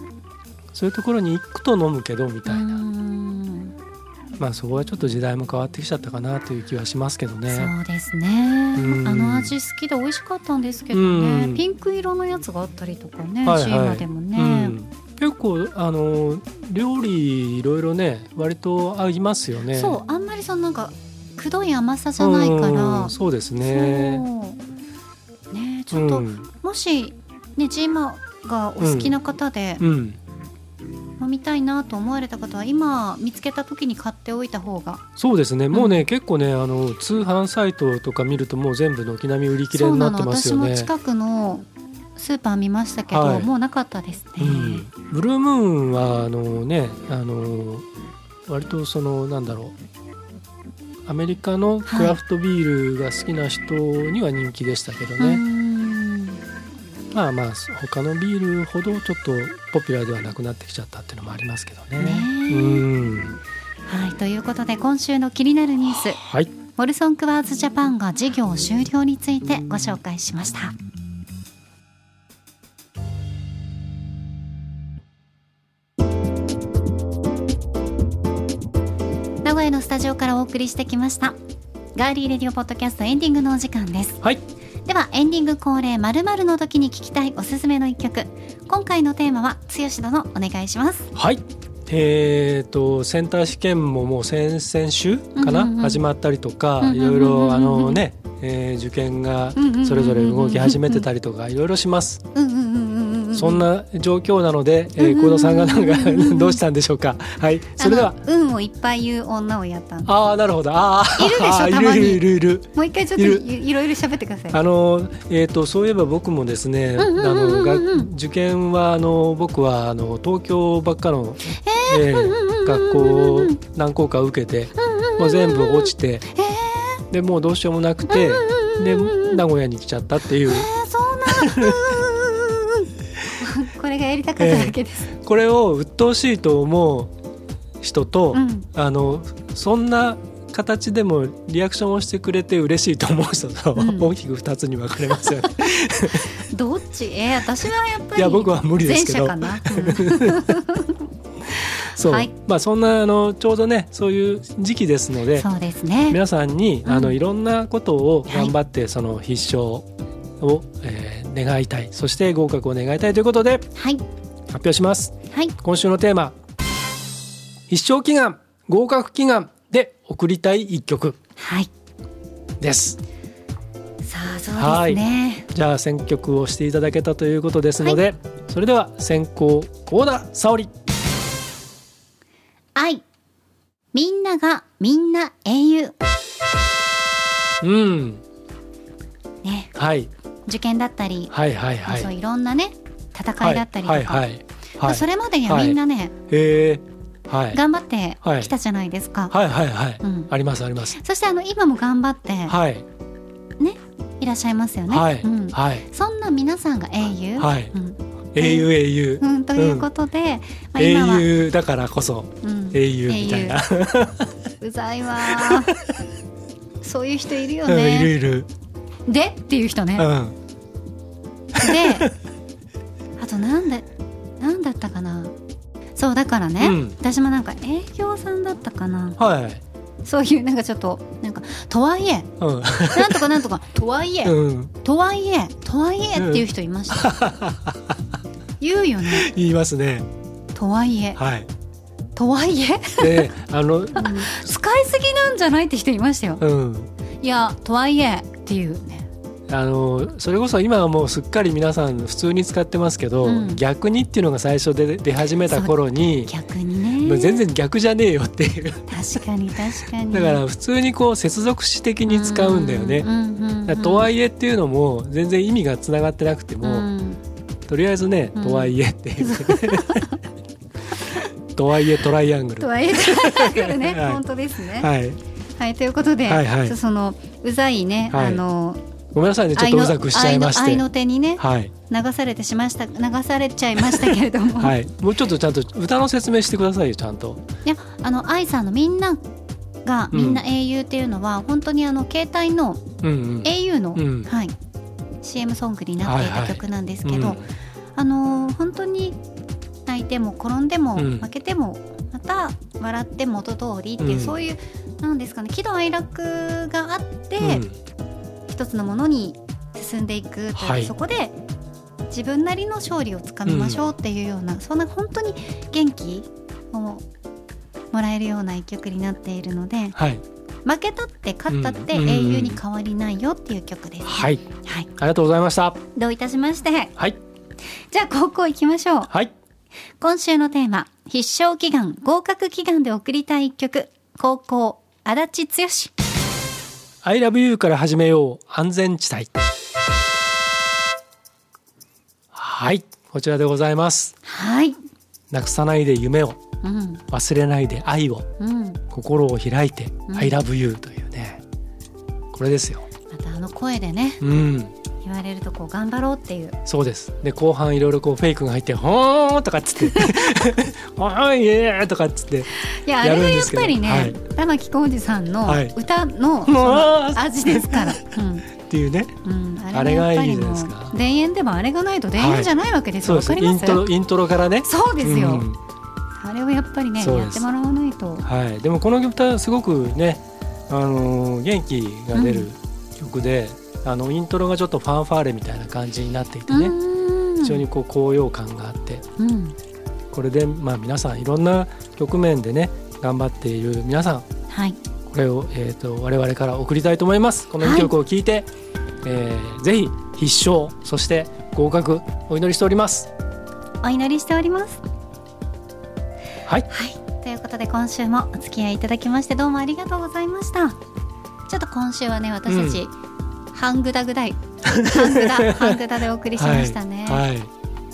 [0.72, 3.74] そういうところに行くと飲むけどみたいな、うん。
[4.38, 7.50] まあそこはちょっと時代も変わってきちゃったかなという気はしますけどね。
[7.50, 8.76] そうですね。
[8.78, 9.08] うん。
[9.08, 11.44] あの味好きで美味しかったんですけどね。
[11.44, 11.54] うん。
[11.54, 13.70] ピンク色のやつがあったりとかねはいはい。
[13.70, 14.84] シーマでもうねん、
[15.16, 16.40] 結構あの
[16.70, 19.76] 料理いろいろね割と合いますよね。
[19.76, 20.90] そうあんまりそのなんか
[21.36, 23.02] くどい甘さじゃないから。
[23.02, 24.20] うんそうですね。
[24.24, 24.48] そ
[25.50, 25.84] う。
[25.84, 26.50] ちょっと、うん。
[26.62, 27.12] もし
[27.56, 30.14] ねジーマがお好きな方でうん、
[31.20, 34.98] 飲みたいなと思われた方は今見つけた時に買っておいた方が。
[35.16, 35.68] そうですね。
[35.68, 40.74] もうね、結構ねあの通販サイトとか見るともう全部軒並み売り切れになってますよね。
[40.74, 41.64] 私も近くの
[42.16, 43.42] スーパー見ましたけど、はい。
[43.42, 47.80] もうなかったですね、うん、ブルームーンはあのねあの
[48.48, 49.66] 割とそのなんだろう。
[51.06, 56.26] アメリカのクラフトビールが好きな人には人気でしたけどうね、ん。
[57.12, 59.32] まあまあ他のビールほどちょっと
[59.72, 62.02] ポピュラーではなくなってきちゃったっていうのもありますけどね。
[62.02, 62.10] ね
[62.50, 62.54] え。
[62.54, 62.58] う
[63.16, 63.40] ん。
[63.86, 64.12] はい。
[64.14, 66.10] ということで今週の気になるニュース。
[66.12, 66.64] はい。
[66.76, 70.72] モルソンクワーズジャパンが事業終了についてご紹介しました
[79.54, 81.32] 名古屋のスタジオからお送りしてきました。
[81.94, 84.20] ガーリーレディオポッドキャストエンディングのお時間です。
[84.20, 84.38] はい。
[84.84, 88.26] ではエンディング恒例まるの時に聞きたいおすすめの一曲。
[88.66, 91.08] 今回のテーマは剛殿お願いします。
[91.14, 91.38] はい。
[91.92, 99.52] えー、とセンター試験ももう先々週かな、うんうんうん始まったりとか、うんうんうんうんいろいろあのね、えー受験が
[99.86, 102.83] それぞれ動き始めてたりとかいろいろします、うんうんうん
[103.34, 105.18] そんな状況なので、えー、うん。
[105.18, 105.94] うんうんうん幸田さんがなんか
[106.36, 107.16] どうしたんでしょうか。
[107.38, 107.60] はい。
[107.76, 108.14] それでは。
[108.26, 110.70] 運をいっぱい言う女をやったああなるほど。
[110.70, 112.16] ああいるでしょたまに。
[112.16, 114.50] いるいるもう一回ちょっといろいろ喋ってください。
[114.52, 117.74] あのえー、とそういえば僕もですね、あのが
[118.14, 121.34] 受験はあの僕はあの東京ばっかの、
[121.98, 124.68] えー学校を何校か受けて、
[125.18, 126.20] もう全部落ちて、
[127.12, 128.30] でもうどうしようもなくて、
[128.82, 128.96] で
[129.34, 130.50] 名古屋に来ちゃったっていう。
[130.50, 131.72] えー、そうなん
[134.14, 137.08] やりたかっただけです、これを鬱陶しいと思う
[137.82, 138.64] 人と、うん。
[138.74, 139.20] あの
[139.54, 140.16] そんな
[140.52, 144.02] 形でもリアクションをしてくれて嬉しいと思う人と、うん。
[144.02, 145.48] 大きく2つに分かれますよね。
[146.54, 147.06] どっち？
[147.06, 149.26] えー、私はやっぱりいや僕は無理ですけど。
[149.26, 150.44] 前者かな、うん。
[151.96, 152.30] そう、はい。
[152.46, 156.10] まあそんなあのちょうどねそういう時期ですのでそうですね。
[156.12, 156.92] 皆さんに、うん。
[156.92, 161.88] あのいろんなことを頑張って、その必勝を、えー願いたい。
[161.90, 163.96] そして合格を願いたいということではい。
[163.96, 165.12] 発表します。
[165.32, 165.48] はい。
[165.48, 166.32] 今週のテーマ
[167.68, 171.68] 必勝祈願合格祈願で送りたい一曲はい。
[172.60, 172.98] です。
[174.02, 175.46] さあそうですね。
[175.54, 178.14] じゃあ選曲をしていただけたということですので、
[178.48, 180.68] それでは先行幸田沙織。
[182.74, 183.02] 愛。
[183.92, 185.94] みんながみんな英雄。
[187.62, 188.20] うん。
[189.42, 189.70] ね。
[189.74, 190.08] はい
[190.48, 192.02] 受験だったり、はいはいはい。
[192.02, 192.70] そういろんなね
[193.18, 194.46] 戦いだったりとか、はいはいはい。
[194.80, 196.10] まあそれまでにはみんなね、
[197.28, 197.54] はい。
[197.56, 200.26] 頑張ってきたじゃないですか、はいはいはい、うん。
[200.30, 201.00] ありますあります。
[201.02, 202.84] そしてあの今も頑張ってはい。
[203.60, 203.76] ね
[204.20, 205.78] いらっしゃいますよね、はい、うん、はい。
[205.92, 207.70] そんな皆さんが英雄、はい。
[207.74, 207.96] うん。
[208.34, 210.40] 英雄英雄、うん、ということで、
[210.72, 212.70] まあ、英今は、雄だからこそうん。
[212.74, 213.60] 英雄みたいな、
[214.60, 215.74] うざいわー。
[216.82, 218.04] そういう人いるようんいるね。
[218.04, 218.44] いる、
[219.08, 219.98] でっていう人ね。
[219.98, 220.32] うん、
[221.72, 222.12] で
[223.22, 223.84] あとなんで
[224.40, 225.24] なんだったかな。
[225.94, 226.96] そうだからね、うん。
[226.98, 229.12] 私もなんか営業さんだったかな。
[229.16, 229.60] はい、
[230.04, 232.60] そういうなんかちょっとなんかとはいえうん。
[232.60, 237.14] なんとか なんとかとはいえ、うん、とはいえとはいえっていう人いました、
[238.60, 239.32] 言うよね。
[239.36, 240.02] 言いますね。
[240.54, 241.14] とはいえ。
[241.14, 241.46] はい。
[242.14, 242.80] とはいえ？
[243.02, 246.38] であの使いすぎなんじゃないって人いましたよ。
[246.40, 246.93] うん
[247.24, 249.00] いやとはいえっていうね。
[249.50, 253.56] あのそれこそ今はもうすっかり皆さん普通に使ってますけど、うん。
[253.56, 257.16] 逆にっていうのが最初で出始めた頃に逆にね。
[257.16, 258.70] 全然逆じゃねえよっていう。
[258.72, 260.12] 確かに確かに。
[260.12, 263.02] だから普通にこう接続詞的に使うんだよね。
[263.82, 267.16] とはいえっていうのも全然意味がつながってなくてうも、ん
[267.66, 268.42] とりあえずね、うん。
[268.42, 269.26] とはいえっていう。
[271.56, 272.60] とはいえトライアングル。
[272.60, 272.98] とはいえだ
[273.62, 274.12] からね、 はい。
[274.12, 274.80] 本当ですね。
[274.82, 275.33] はい
[275.64, 276.68] はい、ということで、はいはい。
[276.68, 278.26] そそのうざいね、はい。
[278.26, 278.76] あの
[279.14, 280.60] ごめんなさいねちょっとうざくしちゃいまして。
[280.60, 281.72] 愛の愛の手にねはい。
[281.90, 284.82] 流されてしました流されちゃいましたけれども、 はい。
[284.82, 287.38] いもうちょっとちゃんと歌の説明してくださいよちゃんと。
[287.64, 289.16] やあの愛さんのみんな
[289.86, 293.42] がみんな英雄っていうのは、本当にあの携帯のうんうん。
[293.46, 294.24] 英雄の、うん。
[294.24, 294.48] はい
[295.22, 297.36] CM ソングになっていはいはいた曲なんですけど、うん。
[297.96, 299.14] あの本当に
[299.86, 301.18] 泣いても転んでもうん。
[301.18, 301.78] 負けても
[302.12, 302.50] また
[302.80, 304.20] 笑って元通りっていう、うん。
[304.20, 304.58] そういう
[305.00, 307.70] なんですかね喜怒哀楽があって、うん。
[308.48, 309.34] 一つのものに
[309.74, 310.84] 進んでいくとはい。
[310.84, 311.30] そこで
[312.06, 315.34] 自分なりの勝利をつかみましょうっていうような、そんな本当に
[315.72, 316.22] 元気
[316.72, 317.00] をも
[317.92, 320.20] らえるような一曲になっているのではい。
[320.64, 322.08] 負けたって勝ったってうん。
[322.08, 324.38] 英雄に変わりないよっていう曲です、はい。
[324.66, 325.74] はい、ありがとうございました。
[325.98, 326.90] どういたしまして。
[326.94, 327.16] はい。
[327.90, 329.02] じゃあ高校行きましょう。
[329.08, 329.32] はい
[330.00, 333.88] 今週のテーマ必勝祈願合格祈願で送りたい一曲。
[334.18, 335.68] 高校足立剛。
[337.02, 338.46] I love you から始めよう。
[338.48, 339.28] 安全地帯。
[342.30, 342.84] はい。
[343.10, 344.16] こちらでございます。
[344.22, 344.74] はい。
[345.30, 346.34] なくさないで夢を。
[346.62, 346.94] うん。
[347.10, 348.22] 忘れないで愛を。
[348.40, 348.72] うん。
[348.88, 350.16] 心を開いて、うん。
[350.16, 351.42] I love you というね。
[352.32, 352.82] これですよ。
[353.12, 354.16] またあの声でね。
[354.20, 356.50] うん言われるとこう頑張ろうっていう。
[356.64, 357.12] そうです。
[357.22, 360.00] で後半いろいろこうフェイクが入って「ほーん」とかっつって
[360.96, 362.44] 「おーいえー」とかっつって
[362.86, 365.72] いやあれがやっぱりね、やるん玉置浩二さんのはい。
[365.76, 369.06] 歌のの味ですから、 うんっていうね。
[369.26, 370.90] うん、あれがいいじゃないもですか。
[370.94, 373.44] う田園でもあれがないと田園じゃないわけですよ、そうです。
[373.44, 373.86] インわかります？
[373.86, 374.62] トロイントロからね。
[374.64, 375.52] そうですよ、うん。
[376.24, 378.16] あれをやっぱりねやってもらわないと。
[378.16, 380.18] はい、でもこの曲はすごくね、
[380.70, 382.50] あのー元気が出る
[382.98, 383.48] 曲で、
[383.84, 387.36] あのイントロがちょっとファンファーレみたいな感じになっていてね、うん。
[387.38, 389.00] 非常にこう高揚感があって。
[389.18, 389.54] うん。
[390.10, 391.66] これでまあ皆さんいろんな
[391.96, 392.70] 局面でね
[393.02, 394.22] 頑張っている皆さん。
[394.48, 394.74] はい。
[395.12, 397.48] これを、えー、と我々から送りたいと思います。
[397.48, 398.44] この2曲を聴いて、
[399.06, 403.08] えーぜひ必勝そして合格お祈りしております。
[403.84, 404.80] お祈りしております。
[406.46, 406.62] はい。
[406.62, 407.22] はい。
[407.22, 410.70] ということで今週もお付き合いいただきましてどうもありがとうございました。
[410.70, 412.86] ちょっと今週はね私たち、
[413.64, 417.42] 半グダグダイ半グダ半グダでお送りしましたね、はい、はい。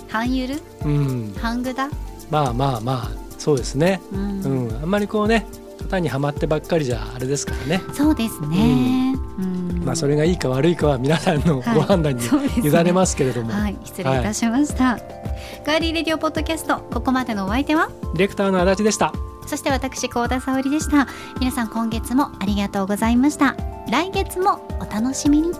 [0.09, 1.89] 半ゆるうん、半グダ？
[2.29, 4.01] まあまあまあそうですね。
[4.13, 4.43] うん。
[4.43, 5.47] うん、あんまりこうね
[5.79, 9.83] 型にはまってばっかりじゃあれですからね、そうですね、うん。
[9.85, 11.75] まあそれがいいか悪いかは皆さんのはい。
[11.77, 12.23] ご判断に
[12.65, 13.77] 委ねますけれども、はい。
[13.85, 14.99] 失礼いたしました、
[15.65, 17.89] ガーリーレディオポッドキャストここまでのお相手は？
[17.89, 19.13] ディレクターの足立でした。
[19.47, 21.07] そして私高田沙織でした。
[21.39, 23.57] 皆さん今月もありがとうございました。
[23.91, 25.53] 来月もお楽しみに